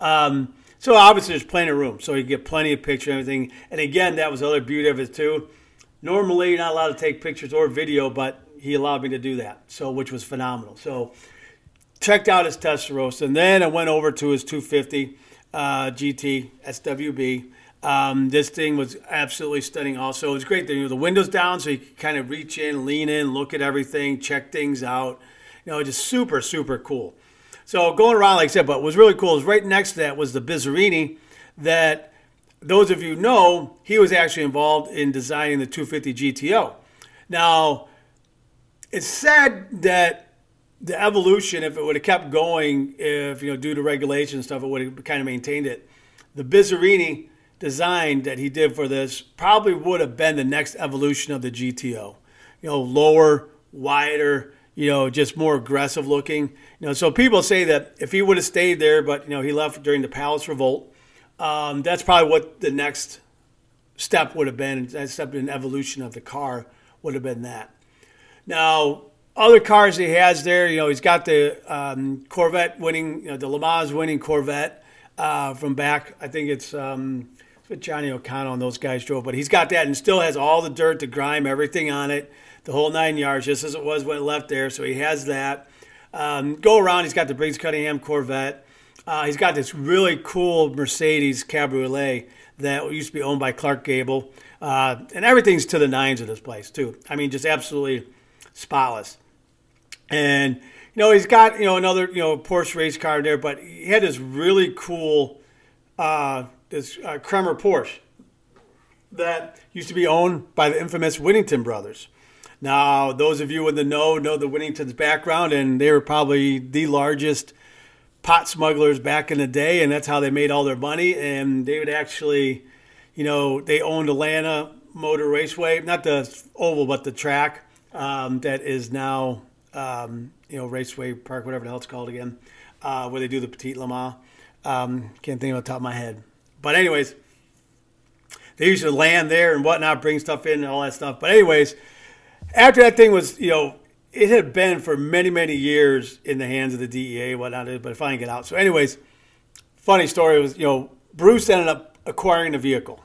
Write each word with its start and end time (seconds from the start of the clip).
Um, 0.00 0.54
so 0.78 0.94
obviously 0.94 1.32
there's 1.32 1.44
plenty 1.44 1.70
of 1.70 1.76
room, 1.76 2.00
so 2.00 2.14
you 2.14 2.22
get 2.22 2.44
plenty 2.44 2.72
of 2.72 2.82
picture 2.82 3.10
and 3.10 3.20
everything. 3.20 3.52
And 3.70 3.80
again, 3.80 4.16
that 4.16 4.30
was 4.30 4.40
the 4.40 4.46
other 4.46 4.60
beauty 4.60 4.88
of 4.88 5.00
it 5.00 5.12
too. 5.12 5.48
Normally, 6.00 6.50
you're 6.50 6.58
not 6.58 6.72
allowed 6.72 6.88
to 6.88 6.94
take 6.94 7.20
pictures 7.20 7.52
or 7.52 7.66
video, 7.66 8.08
but 8.08 8.40
he 8.60 8.74
allowed 8.74 9.02
me 9.02 9.08
to 9.08 9.18
do 9.18 9.36
that, 9.36 9.62
so 9.66 9.90
which 9.90 10.12
was 10.12 10.22
phenomenal. 10.22 10.76
So 10.76 11.12
checked 12.00 12.28
out 12.28 12.46
his 12.46 12.56
Testarossa, 12.56 13.22
and 13.22 13.34
then 13.34 13.62
I 13.62 13.66
went 13.66 13.88
over 13.88 14.12
to 14.12 14.28
his 14.28 14.44
250 14.44 15.18
uh, 15.52 15.90
GT 15.90 16.50
SWB 16.66 17.50
um, 17.82 18.30
this 18.30 18.48
thing 18.48 18.76
was 18.76 18.96
absolutely 19.08 19.60
stunning. 19.60 19.96
Also, 19.96 20.30
it 20.30 20.34
was 20.34 20.44
great. 20.44 20.68
You 20.68 20.82
know, 20.82 20.88
the 20.88 20.96
windows 20.96 21.28
down, 21.28 21.60
so 21.60 21.70
you 21.70 21.78
could 21.78 21.96
kind 21.96 22.16
of 22.16 22.28
reach 22.28 22.58
in, 22.58 22.84
lean 22.84 23.08
in, 23.08 23.32
look 23.32 23.54
at 23.54 23.60
everything, 23.60 24.18
check 24.18 24.50
things 24.50 24.82
out. 24.82 25.20
You 25.64 25.72
know, 25.72 25.82
just 25.82 26.04
super, 26.04 26.40
super 26.40 26.78
cool. 26.78 27.14
So 27.68 27.92
going 27.92 28.16
around, 28.16 28.36
like 28.36 28.44
I 28.44 28.46
said, 28.46 28.66
but 28.66 28.78
what 28.78 28.84
was 28.84 28.96
really 28.96 29.12
cool 29.12 29.36
is 29.36 29.44
right 29.44 29.62
next 29.62 29.92
to 29.92 29.98
that 29.98 30.16
was 30.16 30.32
the 30.32 30.40
Bizzarrini 30.40 31.18
that 31.58 32.14
those 32.62 32.90
of 32.90 33.02
you 33.02 33.14
know, 33.14 33.76
he 33.82 33.98
was 33.98 34.10
actually 34.10 34.44
involved 34.44 34.90
in 34.90 35.12
designing 35.12 35.58
the 35.58 35.66
250 35.66 36.14
GTO. 36.14 36.72
Now, 37.28 37.88
it's 38.90 39.06
said 39.06 39.82
that 39.82 40.32
the 40.80 40.98
evolution, 40.98 41.62
if 41.62 41.76
it 41.76 41.84
would 41.84 41.94
have 41.94 42.02
kept 42.02 42.30
going, 42.30 42.94
if 42.98 43.42
you 43.42 43.50
know, 43.50 43.56
due 43.58 43.74
to 43.74 43.82
regulation 43.82 44.38
and 44.38 44.44
stuff, 44.46 44.62
it 44.62 44.66
would 44.66 44.80
have 44.80 45.04
kind 45.04 45.20
of 45.20 45.26
maintained 45.26 45.66
it. 45.66 45.90
The 46.36 46.44
Bizzarrini 46.44 47.28
design 47.58 48.22
that 48.22 48.38
he 48.38 48.48
did 48.48 48.74
for 48.74 48.88
this 48.88 49.20
probably 49.20 49.74
would 49.74 50.00
have 50.00 50.16
been 50.16 50.36
the 50.36 50.44
next 50.44 50.74
evolution 50.76 51.34
of 51.34 51.42
the 51.42 51.50
GTO. 51.50 52.16
You 52.62 52.70
know, 52.70 52.80
lower, 52.80 53.50
wider, 53.72 54.54
you 54.78 54.88
know, 54.88 55.10
just 55.10 55.36
more 55.36 55.56
aggressive 55.56 56.06
looking. 56.06 56.50
You 56.78 56.86
know, 56.86 56.92
so 56.92 57.10
people 57.10 57.42
say 57.42 57.64
that 57.64 57.96
if 57.98 58.12
he 58.12 58.22
would 58.22 58.36
have 58.36 58.46
stayed 58.46 58.78
there, 58.78 59.02
but 59.02 59.24
you 59.24 59.30
know, 59.30 59.42
he 59.42 59.50
left 59.50 59.82
during 59.82 60.02
the 60.02 60.08
Palace 60.08 60.46
Revolt, 60.46 60.94
um, 61.40 61.82
that's 61.82 62.00
probably 62.04 62.30
what 62.30 62.60
the 62.60 62.70
next 62.70 63.18
step 63.96 64.36
would 64.36 64.46
have 64.46 64.56
been. 64.56 64.86
That 64.86 65.08
step 65.10 65.34
in 65.34 65.48
evolution 65.48 66.00
of 66.00 66.14
the 66.14 66.20
car 66.20 66.64
would 67.02 67.14
have 67.14 67.24
been 67.24 67.42
that. 67.42 67.74
Now, 68.46 69.06
other 69.34 69.58
cars 69.58 69.96
he 69.96 70.10
has 70.10 70.44
there, 70.44 70.68
you 70.68 70.76
know, 70.76 70.86
he's 70.86 71.00
got 71.00 71.24
the 71.24 71.58
um, 71.66 72.24
Corvette 72.28 72.78
winning, 72.78 73.22
you 73.22 73.30
know, 73.32 73.36
the 73.36 73.48
Le 73.48 73.58
Mans 73.58 73.92
winning 73.92 74.20
Corvette 74.20 74.84
uh, 75.18 75.54
from 75.54 75.74
back. 75.74 76.14
I 76.20 76.28
think 76.28 76.50
it's 76.50 76.72
um, 76.72 77.28
Johnny 77.80 78.12
O'Connell 78.12 78.52
and 78.52 78.62
those 78.62 78.78
guys 78.78 79.04
drove. 79.04 79.24
But 79.24 79.34
he's 79.34 79.48
got 79.48 79.70
that 79.70 79.86
and 79.86 79.96
still 79.96 80.20
has 80.20 80.36
all 80.36 80.62
the 80.62 80.70
dirt, 80.70 81.00
the 81.00 81.08
grime, 81.08 81.48
everything 81.48 81.90
on 81.90 82.12
it, 82.12 82.32
the 82.68 82.74
whole 82.74 82.90
nine 82.90 83.16
yards, 83.16 83.46
just 83.46 83.64
as 83.64 83.74
it 83.74 83.82
was 83.82 84.04
when 84.04 84.18
it 84.18 84.20
left 84.20 84.50
there. 84.50 84.68
So 84.68 84.82
he 84.82 84.96
has 84.96 85.24
that. 85.24 85.70
Um, 86.12 86.56
go 86.56 86.76
around, 86.76 87.04
he's 87.04 87.14
got 87.14 87.26
the 87.26 87.32
Briggs 87.32 87.56
Cunningham 87.56 87.98
Corvette. 87.98 88.66
Uh, 89.06 89.24
he's 89.24 89.38
got 89.38 89.54
this 89.54 89.74
really 89.74 90.20
cool 90.22 90.74
Mercedes 90.74 91.42
Cabriolet 91.44 92.28
that 92.58 92.92
used 92.92 93.06
to 93.06 93.14
be 93.14 93.22
owned 93.22 93.40
by 93.40 93.52
Clark 93.52 93.84
Gable. 93.84 94.30
Uh, 94.60 94.96
and 95.14 95.24
everything's 95.24 95.64
to 95.64 95.78
the 95.78 95.88
nines 95.88 96.20
of 96.20 96.26
this 96.26 96.40
place, 96.40 96.70
too. 96.70 96.94
I 97.08 97.16
mean, 97.16 97.30
just 97.30 97.46
absolutely 97.46 98.06
spotless. 98.52 99.16
And, 100.10 100.56
you 100.56 100.62
know, 100.96 101.10
he's 101.10 101.24
got, 101.24 101.58
you 101.58 101.64
know, 101.64 101.78
another, 101.78 102.06
you 102.08 102.18
know, 102.18 102.36
Porsche 102.36 102.74
race 102.74 102.98
car 102.98 103.22
there, 103.22 103.38
but 103.38 103.60
he 103.60 103.86
had 103.86 104.02
this 104.02 104.18
really 104.18 104.74
cool 104.76 105.40
uh, 105.98 106.44
this 106.68 106.98
uh, 107.02 107.18
Kremer 107.18 107.54
Porsche 107.54 108.00
that 109.10 109.58
used 109.72 109.88
to 109.88 109.94
be 109.94 110.06
owned 110.06 110.54
by 110.54 110.68
the 110.68 110.78
infamous 110.78 111.18
Whittington 111.18 111.62
brothers. 111.62 112.08
Now, 112.60 113.12
those 113.12 113.40
of 113.40 113.50
you 113.50 113.68
in 113.68 113.76
the 113.76 113.84
know 113.84 114.18
know 114.18 114.36
the 114.36 114.48
Whittington's 114.48 114.92
background, 114.92 115.52
and 115.52 115.80
they 115.80 115.92
were 115.92 116.00
probably 116.00 116.58
the 116.58 116.86
largest 116.86 117.52
pot 118.22 118.48
smugglers 118.48 118.98
back 118.98 119.30
in 119.30 119.38
the 119.38 119.46
day, 119.46 119.82
and 119.82 119.92
that's 119.92 120.06
how 120.06 120.20
they 120.20 120.30
made 120.30 120.50
all 120.50 120.64
their 120.64 120.76
money. 120.76 121.16
And 121.16 121.66
they 121.66 121.78
would 121.78 121.88
actually, 121.88 122.64
you 123.14 123.24
know, 123.24 123.60
they 123.60 123.80
owned 123.80 124.08
Atlanta 124.08 124.72
Motor 124.92 125.28
Raceway, 125.28 125.80
not 125.82 126.02
the 126.02 126.42
oval, 126.56 126.86
but 126.86 127.04
the 127.04 127.12
track 127.12 127.64
um, 127.92 128.40
that 128.40 128.62
is 128.62 128.90
now, 128.90 129.42
um, 129.72 130.32
you 130.48 130.58
know, 130.58 130.66
Raceway 130.66 131.14
Park, 131.14 131.44
whatever 131.44 131.64
the 131.64 131.70
hell 131.70 131.78
it's 131.78 131.86
called 131.86 132.08
again, 132.08 132.38
uh, 132.82 133.08
where 133.08 133.20
they 133.20 133.28
do 133.28 133.38
the 133.38 133.48
Petit 133.48 133.74
Le 133.74 133.86
Mans. 133.86 134.14
Um, 134.64 135.10
can't 135.22 135.40
think 135.40 135.54
of 135.54 135.64
the 135.64 135.68
top 135.68 135.76
of 135.76 135.82
my 135.82 135.92
head. 135.92 136.22
But 136.60 136.74
anyways, 136.74 137.14
they 138.56 138.66
used 138.66 138.82
to 138.82 138.90
land 138.90 139.30
there 139.30 139.54
and 139.54 139.64
whatnot, 139.64 140.02
bring 140.02 140.18
stuff 140.18 140.44
in 140.46 140.64
and 140.64 140.66
all 140.66 140.82
that 140.82 140.94
stuff. 140.94 141.20
But 141.20 141.30
anyways, 141.30 141.76
after 142.54 142.82
that 142.82 142.96
thing 142.96 143.12
was, 143.12 143.38
you 143.38 143.50
know, 143.50 143.76
it 144.12 144.30
had 144.30 144.52
been 144.52 144.80
for 144.80 144.96
many, 144.96 145.30
many 145.30 145.54
years 145.54 146.18
in 146.24 146.38
the 146.38 146.46
hands 146.46 146.74
of 146.74 146.80
the 146.80 146.88
DEA 146.88 147.34
whatnot, 147.34 147.66
but 147.82 147.92
it 147.92 147.96
finally 147.96 148.18
got 148.18 148.28
out. 148.28 148.46
So 148.46 148.56
anyways, 148.56 148.98
funny 149.76 150.06
story 150.06 150.40
was, 150.40 150.56
you 150.56 150.64
know, 150.64 150.90
Bruce 151.14 151.48
ended 151.50 151.68
up 151.68 151.96
acquiring 152.06 152.52
the 152.52 152.58
vehicle. 152.58 153.02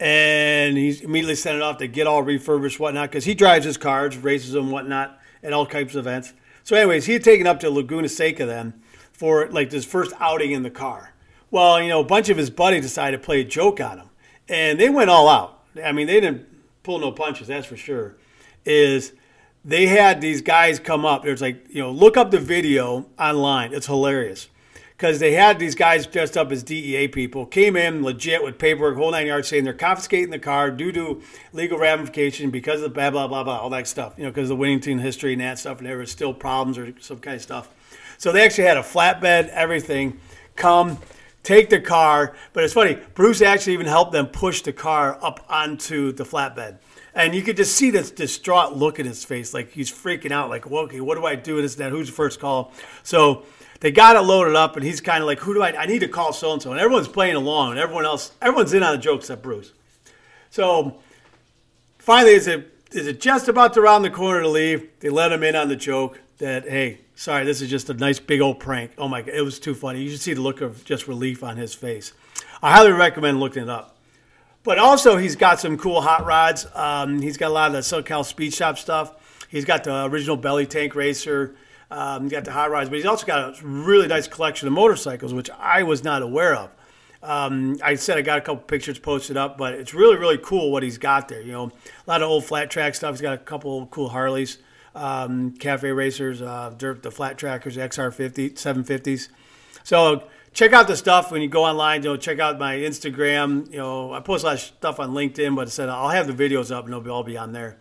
And 0.00 0.78
he's 0.78 1.02
immediately 1.02 1.34
sent 1.34 1.56
it 1.56 1.62
off 1.62 1.76
to 1.78 1.86
get 1.86 2.06
all 2.06 2.22
refurbished, 2.22 2.80
whatnot, 2.80 3.10
because 3.10 3.26
he 3.26 3.34
drives 3.34 3.66
his 3.66 3.76
cars, 3.76 4.16
races 4.16 4.52
them, 4.52 4.70
whatnot, 4.70 5.18
at 5.42 5.52
all 5.52 5.66
types 5.66 5.94
of 5.94 6.06
events. 6.06 6.32
So, 6.64 6.74
anyways, 6.74 7.04
he 7.04 7.12
had 7.12 7.22
taken 7.22 7.46
up 7.46 7.60
to 7.60 7.70
Laguna 7.70 8.08
Seca 8.08 8.46
then 8.46 8.80
for 9.12 9.48
like 9.50 9.70
his 9.70 9.84
first 9.84 10.14
outing 10.18 10.52
in 10.52 10.62
the 10.62 10.70
car. 10.70 11.12
Well, 11.50 11.82
you 11.82 11.88
know, 11.88 12.00
a 12.00 12.04
bunch 12.04 12.30
of 12.30 12.38
his 12.38 12.48
buddies 12.48 12.82
decided 12.82 13.18
to 13.18 13.22
play 13.24 13.42
a 13.42 13.44
joke 13.44 13.78
on 13.80 13.98
him, 13.98 14.10
and 14.48 14.80
they 14.80 14.88
went 14.88 15.10
all 15.10 15.28
out. 15.28 15.64
I 15.84 15.92
mean, 15.92 16.06
they 16.06 16.20
didn't 16.20 16.46
pull 16.82 16.98
no 16.98 17.12
punches, 17.12 17.48
that's 17.48 17.66
for 17.66 17.76
sure. 17.76 18.16
Is 18.64 19.12
they 19.64 19.86
had 19.86 20.20
these 20.20 20.42
guys 20.42 20.78
come 20.78 21.04
up. 21.04 21.22
There's 21.22 21.42
like, 21.42 21.66
you 21.68 21.82
know, 21.82 21.90
look 21.90 22.16
up 22.16 22.30
the 22.30 22.38
video 22.38 23.06
online. 23.18 23.72
It's 23.72 23.86
hilarious 23.86 24.48
because 25.00 25.18
they 25.18 25.32
had 25.32 25.58
these 25.58 25.74
guys 25.74 26.06
dressed 26.06 26.36
up 26.36 26.52
as 26.52 26.62
DEA 26.62 27.08
people, 27.08 27.46
came 27.46 27.74
in 27.74 28.02
legit 28.02 28.44
with 28.44 28.58
paperwork, 28.58 28.96
whole 28.96 29.10
nine 29.10 29.26
yards, 29.26 29.48
saying 29.48 29.64
they're 29.64 29.72
confiscating 29.72 30.28
the 30.28 30.38
car 30.38 30.70
due 30.70 30.92
to 30.92 31.22
legal 31.54 31.78
ramification 31.78 32.50
because 32.50 32.82
of 32.82 32.82
the 32.82 32.88
blah 32.90 33.10
blah 33.10 33.26
blah 33.26 33.42
blah, 33.42 33.58
all 33.58 33.70
that 33.70 33.88
stuff. 33.88 34.14
You 34.18 34.24
know, 34.24 34.30
because 34.30 34.44
of 34.44 34.48
the 34.50 34.56
Whittington 34.56 34.98
history 34.98 35.32
and 35.32 35.40
that 35.40 35.58
stuff, 35.58 35.78
and 35.78 35.86
there 35.86 35.96
was 35.96 36.10
still 36.10 36.34
problems 36.34 36.76
or 36.76 36.92
some 37.00 37.18
kind 37.18 37.36
of 37.36 37.42
stuff. 37.42 37.70
So 38.18 38.30
they 38.30 38.44
actually 38.44 38.64
had 38.64 38.76
a 38.76 38.82
flatbed, 38.82 39.48
everything, 39.48 40.20
come 40.54 40.98
take 41.42 41.70
the 41.70 41.80
car. 41.80 42.36
But 42.52 42.64
it's 42.64 42.74
funny, 42.74 42.98
Bruce 43.14 43.40
actually 43.40 43.72
even 43.72 43.86
helped 43.86 44.12
them 44.12 44.26
push 44.26 44.60
the 44.60 44.74
car 44.74 45.18
up 45.22 45.44
onto 45.48 46.12
the 46.12 46.24
flatbed. 46.24 46.76
And 47.14 47.34
you 47.34 47.42
could 47.42 47.56
just 47.56 47.74
see 47.74 47.90
this 47.90 48.10
distraught 48.10 48.76
look 48.76 48.98
in 48.98 49.06
his 49.06 49.24
face, 49.24 49.52
like 49.52 49.70
he's 49.70 49.90
freaking 49.90 50.30
out, 50.30 50.48
like, 50.48 50.70
well, 50.70 50.84
okay, 50.84 51.00
what 51.00 51.16
do 51.16 51.26
I 51.26 51.34
do? 51.34 51.60
This 51.60 51.78
and. 51.78 51.90
Who's 51.90 52.06
the 52.06 52.14
first 52.14 52.40
call? 52.40 52.72
So 53.02 53.44
they 53.80 53.90
got 53.90 54.16
it 54.16 54.20
loaded 54.20 54.54
up, 54.54 54.76
and 54.76 54.84
he's 54.84 55.00
kind 55.00 55.22
of 55.22 55.26
like, 55.26 55.40
who 55.40 55.54
do 55.54 55.62
I? 55.62 55.82
I 55.82 55.86
need 55.86 56.00
to 56.00 56.08
call 56.08 56.32
so 56.32 56.52
and 56.52 56.62
so, 56.62 56.70
and 56.70 56.80
everyone's 56.80 57.08
playing 57.08 57.36
along, 57.36 57.72
and 57.72 57.80
everyone 57.80 58.04
else, 58.04 58.32
everyone's 58.40 58.72
in 58.72 58.82
on 58.82 58.92
the 58.92 58.98
joke 58.98 59.20
except 59.20 59.42
Bruce. 59.42 59.72
So 60.50 60.98
finally, 61.98 62.34
is 62.34 62.46
it 62.46 62.72
is 62.92 63.06
it 63.06 63.20
just 63.20 63.48
about 63.48 63.74
to 63.74 63.80
round 63.80 64.04
the 64.04 64.10
corner 64.10 64.42
to 64.42 64.48
leave? 64.48 64.88
They 65.00 65.08
let 65.08 65.32
him 65.32 65.42
in 65.42 65.54
on 65.54 65.68
the 65.68 65.76
joke 65.76 66.20
that, 66.38 66.68
hey, 66.68 67.00
sorry, 67.14 67.44
this 67.44 67.62
is 67.62 67.70
just 67.70 67.88
a 67.88 67.94
nice 67.94 68.18
big 68.18 68.40
old 68.40 68.58
prank. 68.58 68.92
Oh 68.98 69.08
my 69.08 69.22
god, 69.22 69.34
it 69.34 69.42
was 69.42 69.60
too 69.60 69.74
funny. 69.74 70.02
You 70.02 70.10
should 70.10 70.20
see 70.20 70.34
the 70.34 70.40
look 70.40 70.60
of 70.60 70.84
just 70.84 71.06
relief 71.06 71.44
on 71.44 71.56
his 71.56 71.74
face. 71.74 72.12
I 72.62 72.72
highly 72.72 72.92
recommend 72.92 73.40
looking 73.40 73.62
it 73.62 73.68
up. 73.68 73.96
But 74.62 74.78
also, 74.78 75.16
he's 75.16 75.36
got 75.36 75.58
some 75.58 75.78
cool 75.78 76.02
hot 76.02 76.26
rods. 76.26 76.66
Um, 76.74 77.22
he's 77.22 77.36
got 77.36 77.50
a 77.50 77.54
lot 77.54 77.68
of 77.68 77.72
the 77.72 77.80
SoCal 77.80 78.24
Speed 78.24 78.52
Shop 78.52 78.78
stuff. 78.78 79.14
He's 79.48 79.64
got 79.64 79.84
the 79.84 80.04
original 80.04 80.36
belly 80.36 80.66
tank 80.66 80.94
racer. 80.94 81.56
Um, 81.90 82.24
he's 82.24 82.32
got 82.32 82.44
the 82.44 82.52
hot 82.52 82.70
rods, 82.70 82.88
but 82.88 82.96
he's 82.96 83.06
also 83.06 83.26
got 83.26 83.60
a 83.60 83.66
really 83.66 84.06
nice 84.06 84.28
collection 84.28 84.68
of 84.68 84.74
motorcycles, 84.74 85.34
which 85.34 85.50
I 85.58 85.82
was 85.82 86.04
not 86.04 86.22
aware 86.22 86.54
of. 86.54 86.70
Um, 87.22 87.78
I 87.82 87.96
said 87.96 88.16
I 88.16 88.22
got 88.22 88.38
a 88.38 88.40
couple 88.40 88.62
pictures 88.62 88.98
posted 88.98 89.36
up, 89.36 89.58
but 89.58 89.74
it's 89.74 89.92
really, 89.92 90.16
really 90.16 90.38
cool 90.38 90.70
what 90.70 90.82
he's 90.82 90.98
got 90.98 91.28
there. 91.28 91.42
You 91.42 91.52
know, 91.52 91.64
a 91.66 92.10
lot 92.10 92.22
of 92.22 92.28
old 92.28 92.44
flat 92.44 92.70
track 92.70 92.94
stuff. 92.94 93.14
He's 93.14 93.20
got 93.20 93.34
a 93.34 93.38
couple 93.38 93.86
cool 93.86 94.10
Harleys, 94.10 94.58
um, 94.94 95.52
cafe 95.52 95.90
racers, 95.90 96.40
uh, 96.40 96.72
dirt, 96.76 97.02
the 97.02 97.10
flat 97.10 97.36
trackers, 97.36 97.76
XR50, 97.76 98.52
750s. 98.52 99.28
So 99.82 100.24
check 100.52 100.72
out 100.72 100.88
the 100.88 100.96
stuff 100.96 101.30
when 101.30 101.42
you 101.42 101.48
go 101.48 101.64
online. 101.64 102.02
You 102.02 102.10
know, 102.10 102.16
check 102.16 102.38
out 102.38 102.58
my 102.58 102.76
Instagram. 102.76 103.70
You 103.70 103.78
know, 103.78 104.12
I 104.12 104.20
post 104.20 104.44
a 104.44 104.48
lot 104.48 104.54
of 104.54 104.60
stuff 104.60 105.00
on 105.00 105.10
LinkedIn, 105.10 105.54
but 105.56 105.66
I 105.66 105.70
said 105.70 105.88
I'll 105.88 106.10
have 106.10 106.26
the 106.26 106.32
videos 106.32 106.74
up 106.74 106.84
and 106.84 106.92
they'll 106.92 107.12
all 107.12 107.22
be 107.22 107.36
on 107.36 107.52
there. 107.52 107.78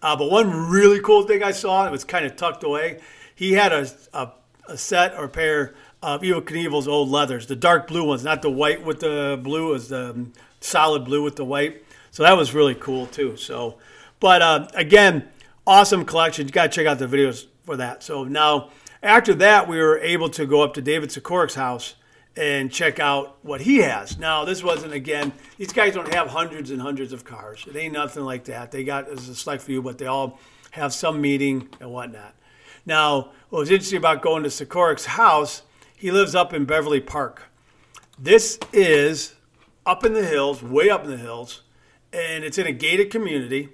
Uh, 0.00 0.16
but 0.16 0.30
one 0.30 0.50
really 0.50 1.00
cool 1.00 1.22
thing 1.22 1.42
I 1.42 1.52
saw, 1.52 1.86
it 1.86 1.92
was 1.92 2.04
kind 2.04 2.26
of 2.26 2.36
tucked 2.36 2.64
away. 2.64 3.00
He 3.34 3.52
had 3.52 3.72
a, 3.72 3.88
a, 4.12 4.32
a 4.68 4.76
set 4.76 5.16
or 5.16 5.28
pair 5.28 5.74
of 6.02 6.22
Evel 6.22 6.42
Knievel's 6.42 6.88
old 6.88 7.08
leathers, 7.08 7.46
the 7.46 7.54
dark 7.54 7.86
blue 7.86 8.04
ones, 8.04 8.24
not 8.24 8.42
the 8.42 8.50
white 8.50 8.84
with 8.84 9.00
the 9.00 9.38
blue, 9.40 9.70
it 9.70 9.72
was 9.72 9.88
the 9.88 10.10
um, 10.10 10.32
solid 10.60 11.04
blue 11.04 11.22
with 11.22 11.36
the 11.36 11.44
white. 11.44 11.84
So 12.10 12.24
that 12.24 12.36
was 12.36 12.52
really 12.52 12.74
cool 12.74 13.06
too. 13.06 13.36
So, 13.36 13.78
but 14.18 14.42
uh, 14.42 14.68
again, 14.74 15.28
awesome 15.66 16.04
collection. 16.04 16.46
You 16.46 16.52
got 16.52 16.64
to 16.64 16.68
check 16.68 16.86
out 16.86 16.98
the 16.98 17.06
videos 17.06 17.46
for 17.64 17.76
that. 17.76 18.02
So 18.02 18.24
now, 18.24 18.70
after 19.02 19.34
that, 19.34 19.68
we 19.68 19.78
were 19.78 19.98
able 19.98 20.28
to 20.30 20.46
go 20.46 20.62
up 20.62 20.74
to 20.74 20.82
David 20.82 21.10
Sydorick's 21.10 21.54
house 21.54 21.94
and 22.36 22.72
check 22.72 22.98
out 22.98 23.38
what 23.42 23.60
he 23.60 23.78
has. 23.78 24.18
Now, 24.18 24.44
this 24.44 24.62
wasn't 24.62 24.92
again; 24.92 25.32
these 25.58 25.72
guys 25.72 25.94
don't 25.94 26.12
have 26.12 26.28
hundreds 26.28 26.70
and 26.70 26.80
hundreds 26.80 27.12
of 27.12 27.24
cars. 27.24 27.66
It 27.68 27.76
ain't 27.76 27.92
nothing 27.92 28.24
like 28.24 28.44
that. 28.44 28.70
They 28.70 28.84
got 28.84 29.08
as 29.08 29.28
a 29.28 29.34
select 29.34 29.62
few, 29.62 29.82
but 29.82 29.98
they 29.98 30.06
all 30.06 30.38
have 30.72 30.92
some 30.92 31.20
meeting 31.20 31.68
and 31.80 31.90
whatnot. 31.90 32.34
Now, 32.84 33.30
what 33.50 33.60
was 33.60 33.70
interesting 33.70 33.98
about 33.98 34.22
going 34.22 34.42
to 34.42 34.50
Sydorick's 34.50 35.04
house, 35.04 35.62
he 35.96 36.10
lives 36.10 36.34
up 36.34 36.52
in 36.52 36.64
Beverly 36.64 37.00
Park. 37.00 37.42
This 38.18 38.58
is 38.72 39.34
up 39.86 40.04
in 40.04 40.14
the 40.14 40.24
hills, 40.24 40.62
way 40.62 40.90
up 40.90 41.04
in 41.04 41.10
the 41.10 41.16
hills, 41.16 41.62
and 42.12 42.44
it's 42.44 42.58
in 42.58 42.66
a 42.66 42.72
gated 42.72 43.10
community. 43.10 43.68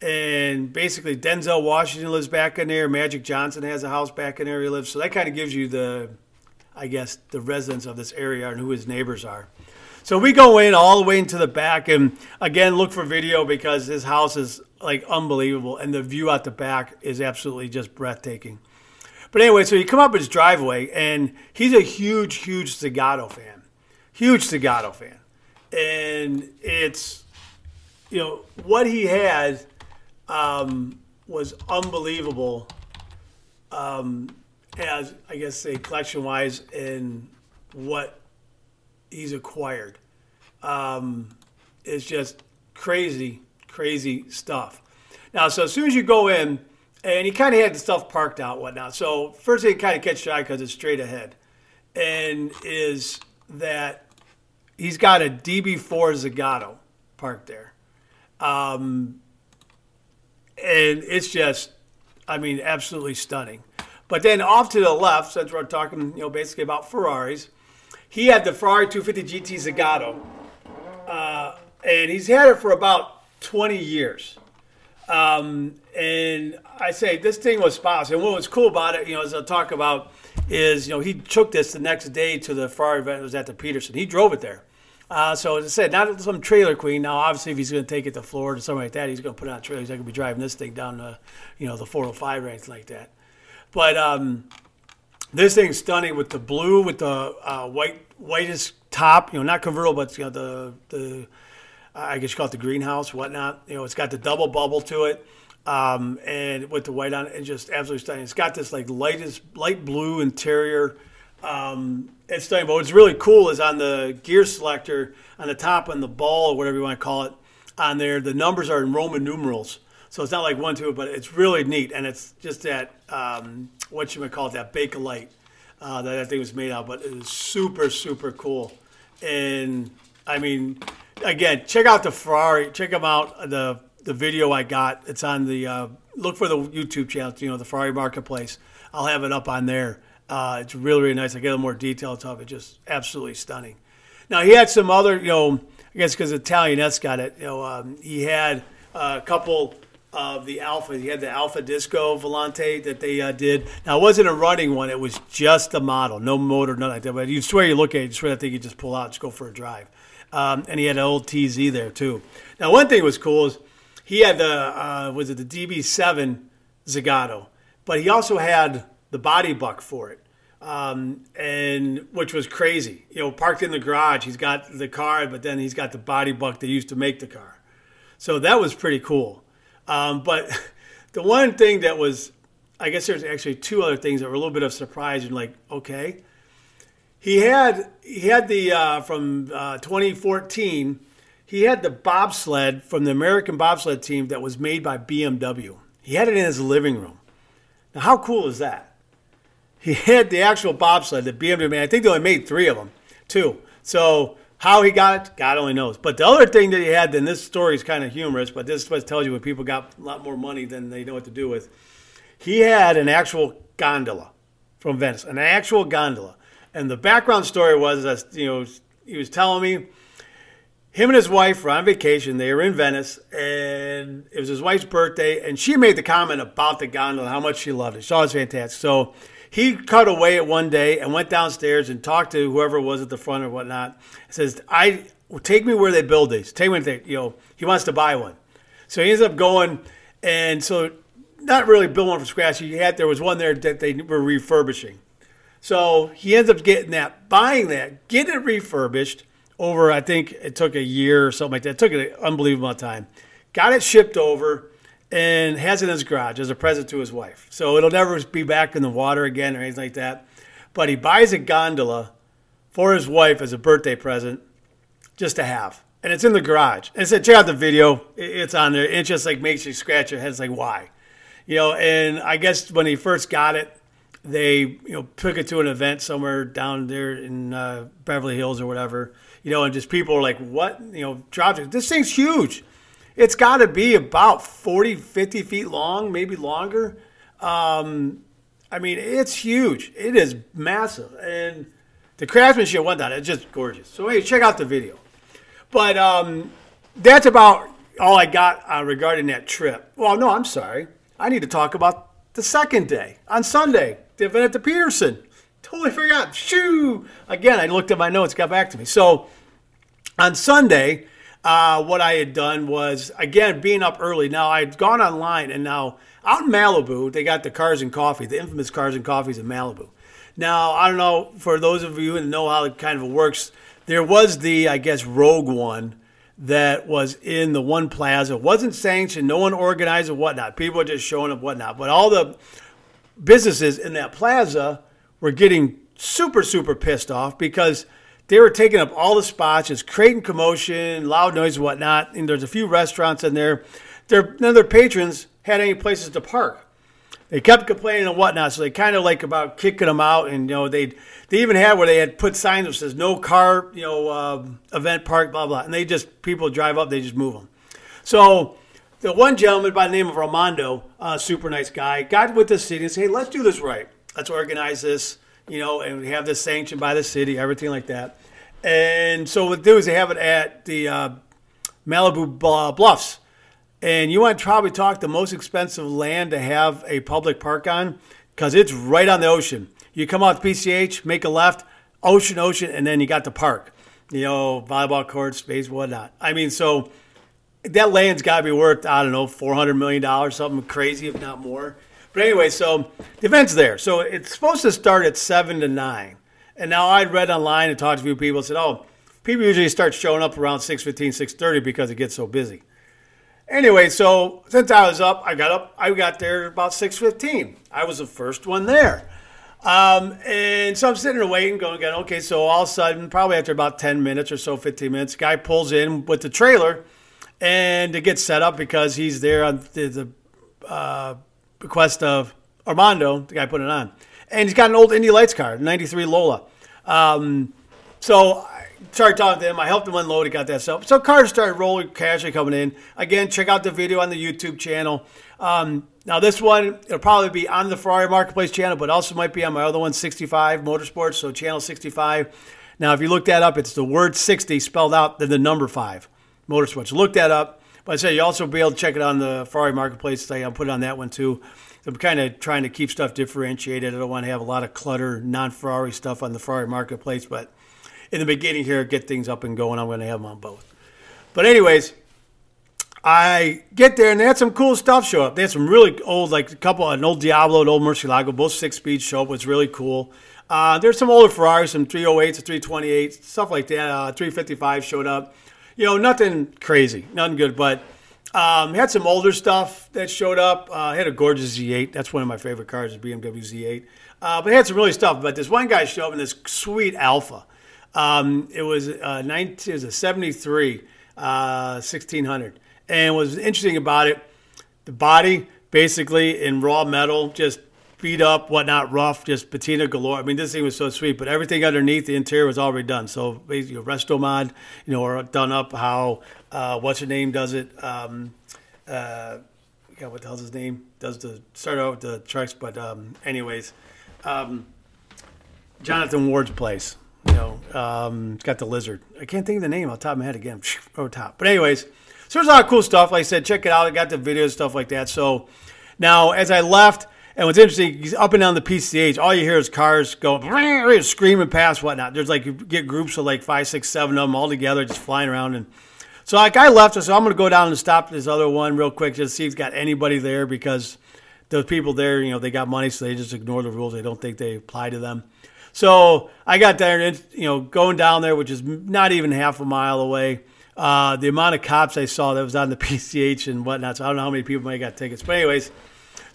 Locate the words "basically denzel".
0.72-1.62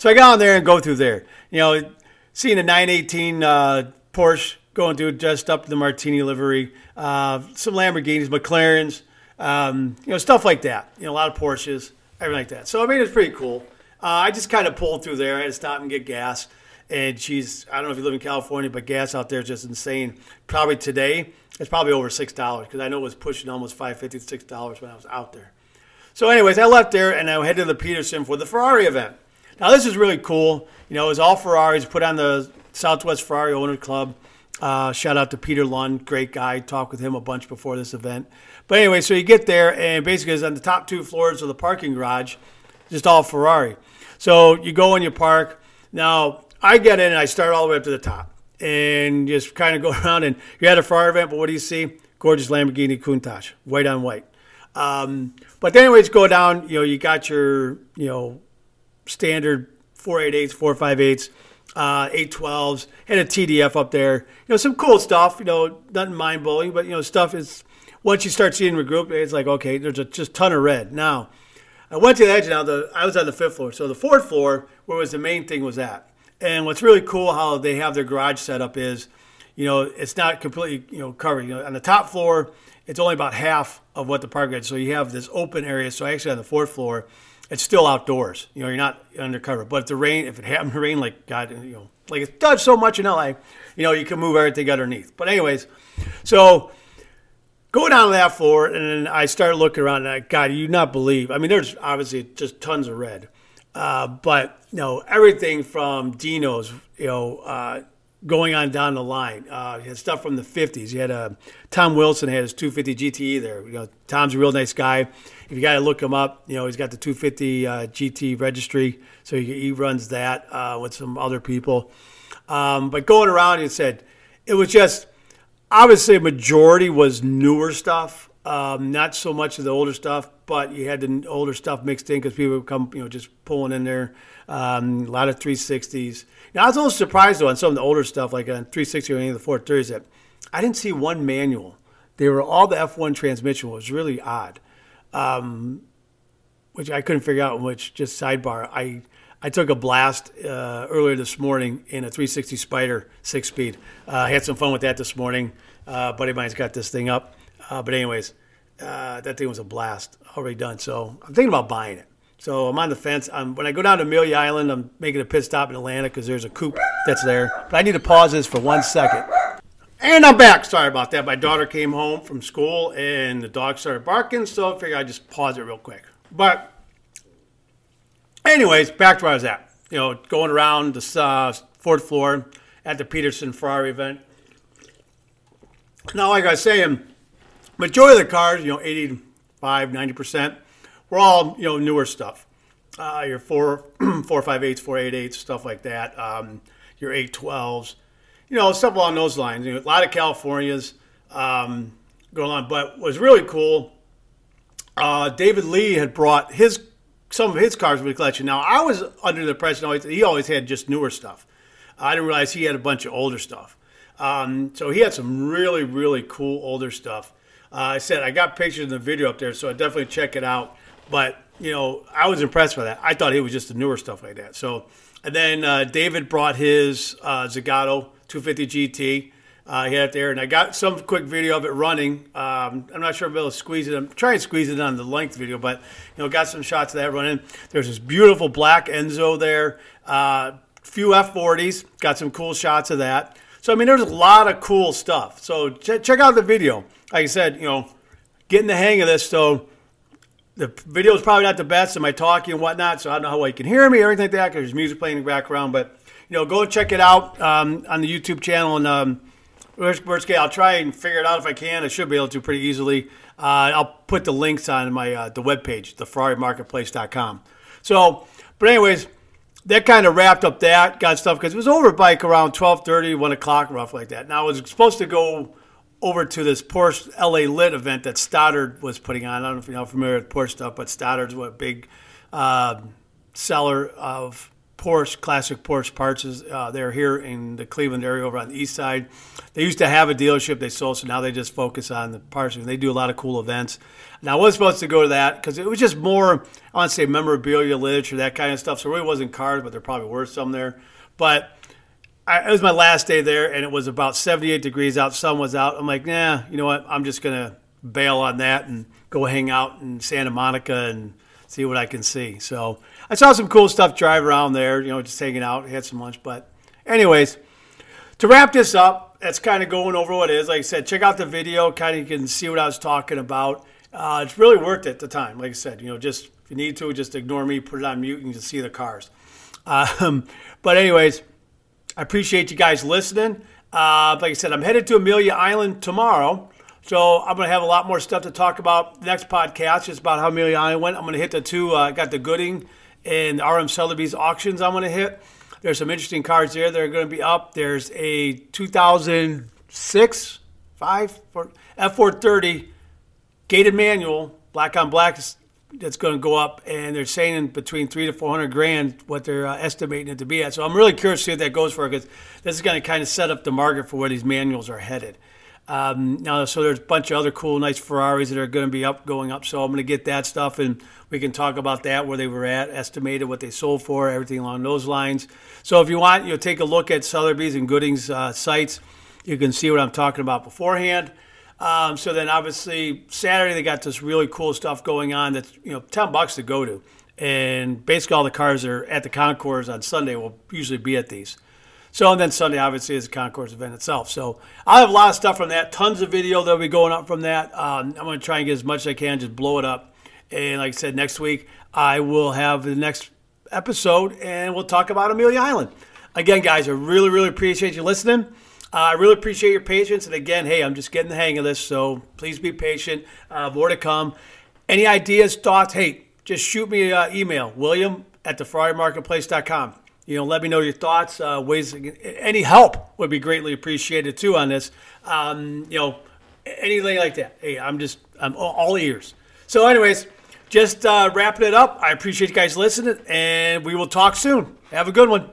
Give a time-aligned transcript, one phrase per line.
[0.03, 1.23] so I got on there and go through there.
[1.49, 1.91] You know,
[2.33, 7.73] seeing a 918 uh, Porsche going through dressed up in the Martini livery, uh, some
[7.73, 9.03] Lamborghinis, McLarens,
[9.39, 10.91] um, you know, stuff like that.
[10.97, 12.67] You know, a lot of Porsches, everything like that.
[12.67, 13.65] So I mean, it's pretty cool.
[14.01, 15.37] Uh, I just kind of pulled through there.
[15.37, 16.49] I had to stop and get gas.
[16.89, 19.47] And she's, I don't know if you live in California, but gas out there is
[19.47, 20.17] just insane.
[20.47, 24.19] Probably today, it's probably over $6 because I know it was pushing almost $5, 50
[24.19, 25.53] $6 when I was out there.
[26.13, 29.15] So, anyways, I left there and I headed to the Petersen for the Ferrari event.
[29.59, 30.67] Now, this is really cool.
[30.89, 34.15] You know, it was all Ferraris put on the Southwest Ferrari Owner Club.
[34.61, 36.59] Uh, shout out to Peter Lund, great guy.
[36.59, 38.27] Talked with him a bunch before this event.
[38.67, 41.47] But anyway, so you get there, and basically it's on the top two floors of
[41.47, 42.35] the parking garage,
[42.89, 43.75] just all Ferrari.
[44.17, 45.61] So you go and you park.
[45.91, 49.27] Now, I get in and I start all the way up to the top and
[49.27, 50.23] just kind of go around.
[50.23, 51.97] And you're at a Ferrari event, but what do you see?
[52.19, 54.25] Gorgeous Lamborghini Countach, white on white.
[54.75, 56.69] Um, but anyways, go down.
[56.69, 58.41] You know, you got your you know
[59.05, 61.29] standard 488s, 458s,
[61.75, 64.25] uh, 812s, and a TDF up there.
[64.47, 65.37] You know, some cool stuff.
[65.39, 67.63] You know, nothing mind blowing, but you know, stuff is
[68.03, 70.93] once you start seeing the group, it's like okay, there's a just ton of red.
[70.93, 71.29] Now,
[71.89, 72.47] I went to the edge.
[72.47, 75.17] Now, the I was on the fifth floor, so the fourth floor, where was the
[75.17, 76.09] main thing, was at.
[76.41, 79.07] And what's really cool how they have their garage set up is,
[79.55, 81.43] you know, it's not completely you know covered.
[81.43, 82.51] You know, on the top floor,
[82.85, 84.67] it's only about half of what the park is.
[84.67, 85.89] So you have this open area.
[85.91, 87.07] So actually on the fourth floor,
[87.53, 88.47] it's still outdoors.
[88.55, 89.63] You know, you're not undercover.
[89.63, 92.39] But if the rain, if it happened to rain like God, you know, like it
[92.39, 93.33] does so much in LA,
[93.75, 95.15] you know, you can move everything underneath.
[95.15, 95.67] But anyways,
[96.23, 96.71] so
[97.71, 100.91] go down to that floor, and I start looking around, and I, God, you not
[100.91, 101.29] believe.
[101.29, 103.29] I mean, there's obviously just tons of red,
[103.75, 107.83] uh, but you know, everything from Dino's, you know, uh,
[108.25, 109.45] going on down the line.
[109.49, 110.91] Uh, he had stuff from the 50s.
[110.91, 111.29] You had uh,
[111.69, 113.65] Tom Wilson had his 250 GTE there.
[113.65, 115.07] You know, Tom's a real nice guy.
[115.53, 118.41] If you got to look him up, you know, he's got the 250 uh, GT
[118.41, 121.91] registry, so he, he runs that uh, with some other people.
[122.49, 124.03] Um, but going around, he said
[124.47, 125.05] it was just
[125.69, 128.31] obviously a majority was newer stuff.
[128.43, 132.09] Um, not so much of the older stuff, but you had the older stuff mixed
[132.09, 134.15] in because people would come, you know, just pulling in there.
[134.47, 136.25] Um, a lot of 360s.
[136.55, 138.65] Now, I was a little surprised though on some of the older stuff, like on
[138.65, 140.03] 360 or any of the 430s, that
[140.51, 141.77] I didn't see one manual.
[142.17, 143.69] They were all the F1 transmission.
[143.69, 144.59] Was really odd,
[145.13, 145.81] um,
[146.73, 147.61] which I couldn't figure out.
[147.61, 149.01] Which just sidebar, I
[149.41, 153.77] I took a blast uh, earlier this morning in a 360 Spider six speed.
[154.07, 155.51] Uh, I had some fun with that this morning.
[155.85, 157.35] Uh, buddy of mine's got this thing up.
[157.69, 158.33] Uh, but anyways,
[158.81, 160.17] uh, that thing was a blast.
[160.37, 160.79] Already done.
[160.79, 162.07] So I'm thinking about buying it.
[162.37, 163.29] So I'm on the fence.
[163.31, 166.09] I'm, when I go down to Amelia Island, I'm making a pit stop in Atlanta
[166.09, 167.51] because there's a coupe that's there.
[167.69, 169.25] But I need to pause this for one second.
[170.03, 170.65] And I'm back.
[170.65, 171.23] Sorry about that.
[171.23, 175.07] My daughter came home from school and the dog started barking, so I figured I'd
[175.07, 176.03] just pause it real quick.
[176.29, 176.73] But,
[178.43, 179.71] anyways, back to where I was at.
[179.89, 182.49] You know, going around the uh, fourth floor
[182.83, 184.19] at the Petersen Ferrari event.
[186.13, 186.99] Now, like I was saying,
[187.77, 190.57] majority of the cars, you know, 85, 90%,
[191.11, 192.45] were all, you know, newer stuff.
[192.99, 196.19] Uh, your 4, 458s, 488s, stuff like that.
[196.19, 196.59] Um,
[196.99, 197.95] your 812s,
[198.53, 199.65] you know, stuff along those lines.
[199.65, 200.93] You know, a lot of Californias
[201.31, 201.91] um,
[202.35, 202.69] going on.
[202.69, 203.91] But was really cool,
[204.95, 206.79] uh, David Lee had brought his
[207.31, 208.45] some of his cars with the collection.
[208.45, 211.47] Now, I was under the impression always, he always had just newer stuff.
[211.97, 213.75] I didn't realize he had a bunch of older stuff.
[214.19, 217.33] Um, so he had some really, really cool older stuff.
[217.71, 220.35] Uh, I said I got pictures in the video up there, so I definitely check
[220.35, 220.77] it out.
[221.09, 222.99] But you know, I was impressed by that.
[223.01, 224.55] I thought he was just the newer stuff like that.
[224.55, 224.85] So,
[225.23, 228.09] and then uh, David brought his uh, Zagato
[228.41, 229.31] 250 GT.
[229.67, 232.25] uh, he had there, and I got some quick video of it running.
[232.33, 233.95] Um, I'm not sure if I'll be able to squeeze it.
[233.95, 235.79] I'm trying to squeeze it on the length video, but
[236.17, 237.39] you know, got some shots of that running.
[237.69, 239.79] There's this beautiful black Enzo there.
[240.05, 243.37] Uh, few F40s, got some cool shots of that.
[243.61, 245.41] So I mean, there's a lot of cool stuff.
[245.41, 246.83] So ch- check out the video.
[247.13, 247.87] Like I said, you know,
[248.49, 249.29] getting the hang of this.
[249.29, 249.69] So
[250.57, 251.95] the video is probably not the best.
[251.95, 252.99] Am I talking and whatnot?
[252.99, 254.63] So I don't know how well you can hear me or anything like that because
[254.63, 255.71] there's music playing in the background.
[255.71, 255.97] But
[256.33, 258.87] you know, go check it out um, on the YouTube channel and.
[258.87, 259.21] Um,
[259.75, 261.83] I'll try and figure it out if I can.
[261.83, 263.07] I should be able to pretty easily.
[263.39, 267.41] Uh, I'll put the links on my uh, the webpage, theferrarimarketplace.com.
[267.81, 268.27] So,
[268.59, 269.07] but anyways,
[269.65, 273.17] that kind of wrapped up that got stuff because it was over bike around 12:30,
[273.17, 274.27] 1 o'clock, roughly like that.
[274.27, 275.55] Now I was supposed to go
[276.03, 279.43] over to this Porsche LA Lit event that Stoddard was putting on.
[279.43, 281.87] I don't know if you're familiar with Porsche stuff, but Stoddard's what a big
[282.31, 282.81] uh,
[283.33, 284.51] seller of
[284.83, 286.25] Porsche, classic Porsche parts.
[286.25, 289.07] Uh, they're here in the Cleveland area over on the east side.
[289.53, 292.19] They used to have a dealership they sold, so now they just focus on the
[292.19, 292.57] parts.
[292.57, 293.79] And they do a lot of cool events.
[294.21, 296.91] Now, I was supposed to go to that because it was just more, I want
[296.91, 298.81] to say memorabilia, literature, that kind of stuff.
[298.81, 300.81] So it really wasn't cars, but there probably were some there.
[301.15, 301.57] But
[302.27, 305.13] I, it was my last day there, and it was about 78 degrees out.
[305.13, 305.77] Sun was out.
[305.79, 306.85] I'm like, nah, you know what?
[306.89, 307.55] I'm just going to
[307.89, 311.13] bail on that and go hang out in Santa Monica and
[311.53, 312.39] see what I can see.
[312.39, 312.79] So
[313.09, 315.99] I saw some cool stuff drive around there, you know, just hanging out, had some
[315.99, 316.23] lunch.
[316.23, 316.49] But,
[316.85, 317.37] anyways,
[318.17, 320.47] to wrap this up, that's kind of going over what it is.
[320.47, 322.79] Like I said, check out the video, kind of you can see what I was
[322.79, 323.65] talking about.
[323.93, 325.37] Uh, it's really worth it at the time.
[325.37, 327.85] Like I said, you know, just if you need to, just ignore me, put it
[327.85, 329.11] on mute, and you can see the cars.
[329.67, 330.25] Um,
[330.63, 331.21] but, anyways,
[331.95, 333.43] I appreciate you guys listening.
[333.71, 336.49] Uh, like I said, I'm headed to Amelia Island tomorrow.
[336.85, 339.01] So I'm going to have a lot more stuff to talk about.
[339.01, 340.97] Next podcast is about how Amelia Island went.
[340.97, 341.73] I'm going to hit the two.
[341.73, 342.65] I uh, got the Gooding
[343.05, 345.23] and RM Sotheby's auctions I'm going to hit.
[345.61, 347.53] There's some interesting cards there that are going to be up.
[347.53, 350.39] There's a 2006
[350.75, 351.19] 5
[351.77, 352.67] F430
[353.47, 355.17] gated manual, black on black,
[355.71, 359.47] that's going to go up, and they're saying between three to 400 grand what they're
[359.47, 360.53] uh, estimating it to be at.
[360.53, 362.05] So I'm really curious to see what that goes for because
[362.43, 364.79] this is going to kind of set up the market for where these manuals are
[364.79, 365.17] headed.
[365.67, 368.71] Um, now, so there's a bunch of other cool, nice Ferraris that are going to
[368.71, 369.45] be up, going up.
[369.45, 372.27] So I'm going to get that stuff, and we can talk about that, where they
[372.27, 375.27] were at, estimated what they sold for, everything along those lines.
[375.63, 378.81] So if you want, you'll take a look at Sotheby's and Gooding's uh, sites.
[379.23, 381.11] You can see what I'm talking about beforehand.
[381.59, 385.31] Um, so then, obviously, Saturday they got this really cool stuff going on.
[385.31, 386.83] That's you know ten bucks to go to,
[387.17, 391.07] and basically all the cars are at the concours on Sunday will usually be at
[391.07, 391.37] these.
[391.93, 394.09] So, and then Sunday, obviously, is the concourse event itself.
[394.09, 396.91] So, I'll have a lot of stuff from that, tons of video that'll be going
[396.91, 397.53] up from that.
[397.53, 399.65] Um, I'm going to try and get as much as I can, just blow it
[399.65, 399.93] up.
[400.31, 403.11] And like I said, next week, I will have the next
[403.51, 405.69] episode and we'll talk about Amelia Island.
[406.15, 408.25] Again, guys, I really, really appreciate you listening.
[408.73, 410.07] Uh, I really appreciate your patience.
[410.07, 413.05] And again, hey, I'm just getting the hang of this, so please be patient.
[413.29, 414.15] Uh, more to come.
[414.67, 415.75] Any ideas, thoughts?
[415.75, 420.73] Hey, just shoot me an email, William at theferrarimarketplace.com you know, let me know your
[420.73, 421.19] thoughts.
[421.19, 421.73] Uh, ways,
[422.03, 424.71] any help would be greatly appreciated too on this.
[425.05, 425.99] Um, you know,
[426.45, 427.37] anything like that.
[427.39, 429.13] Hey, I'm just, I'm all ears.
[429.47, 430.07] So, anyways,
[430.49, 431.79] just uh, wrapping it up.
[431.81, 434.57] I appreciate you guys listening, and we will talk soon.
[434.71, 435.29] Have a good one.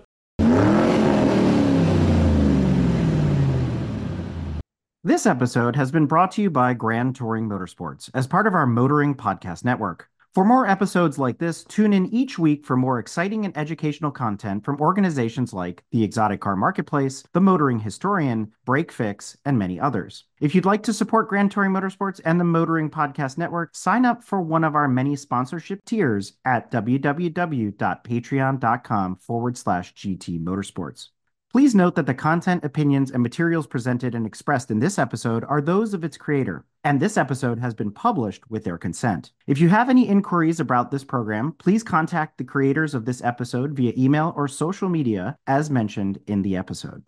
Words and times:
This 5.03 5.25
episode 5.25 5.77
has 5.77 5.91
been 5.91 6.05
brought 6.05 6.33
to 6.33 6.43
you 6.43 6.51
by 6.51 6.75
Grand 6.75 7.17
Touring 7.17 7.49
Motorsports 7.49 8.11
as 8.13 8.27
part 8.27 8.47
of 8.47 8.55
our 8.55 8.67
Motoring 8.67 9.15
Podcast 9.15 9.65
Network. 9.65 10.11
For 10.33 10.45
more 10.45 10.65
episodes 10.65 11.19
like 11.19 11.39
this, 11.39 11.65
tune 11.65 11.93
in 11.93 12.07
each 12.15 12.39
week 12.39 12.65
for 12.65 12.77
more 12.77 13.01
exciting 13.01 13.45
and 13.45 13.59
educational 13.59 14.13
content 14.13 14.65
from 14.65 14.81
organizations 14.81 15.53
like 15.53 15.83
the 15.91 16.05
Exotic 16.05 16.41
Car 16.41 16.55
Marketplace, 16.55 17.25
the 17.33 17.41
Motoring 17.41 17.81
Historian, 17.81 18.53
Brake 18.65 18.93
Fix, 18.93 19.37
and 19.45 19.59
many 19.59 19.81
others. 19.81 20.27
If 20.41 20.55
you'd 20.55 20.65
like 20.65 20.85
to 20.85 20.93
support 20.93 21.29
Grand 21.29 21.51
Touring 21.51 21.73
Motorsports 21.73 22.21
and 22.25 22.39
the 22.39 22.45
Motoring 22.45 22.91
Podcast 22.91 23.39
Network, 23.39 23.75
sign 23.75 24.05
up 24.05 24.23
for 24.23 24.41
one 24.41 24.63
of 24.63 24.77
our 24.77 24.87
many 24.87 25.17
sponsorship 25.17 25.85
tiers 25.85 26.35
at 26.45 26.71
www.patreon.com 26.71 29.17
forward 29.17 29.59
slash 29.59 29.95
GT 29.95 30.41
Motorsports. 30.41 31.09
Please 31.53 31.75
note 31.75 31.97
that 31.97 32.07
the 32.07 32.15
content, 32.15 32.65
opinions, 32.65 33.11
and 33.11 33.21
materials 33.21 33.67
presented 33.67 34.15
and 34.15 34.25
expressed 34.25 34.71
in 34.71 34.79
this 34.79 35.01
episode 35.01 35.43
are 35.49 35.61
those 35.61 35.93
of 35.95 36.05
its 36.05 36.17
creator, 36.17 36.65
and 36.85 37.01
this 37.01 37.17
episode 37.17 37.59
has 37.59 37.75
been 37.75 37.91
published 37.91 38.49
with 38.49 38.63
their 38.63 38.79
consent. 38.79 39.33
If 39.49 39.59
you 39.59 39.69
have 39.69 39.91
any 39.91 40.07
inquiries 40.07 40.61
about 40.61 40.93
this 40.93 41.03
program, 41.03 41.57
please 41.59 41.83
contact 41.83 42.39
the 42.39 42.45
creators 42.45 42.95
of 42.95 43.05
this 43.05 43.21
episode 43.25 43.73
via 43.73 43.93
email 43.99 44.33
or 44.37 44.47
social 44.47 44.89
media 44.89 45.37
as 45.49 45.71
mentioned 45.71 46.21
in 46.29 46.43
the 46.43 46.57
episode. 46.57 47.03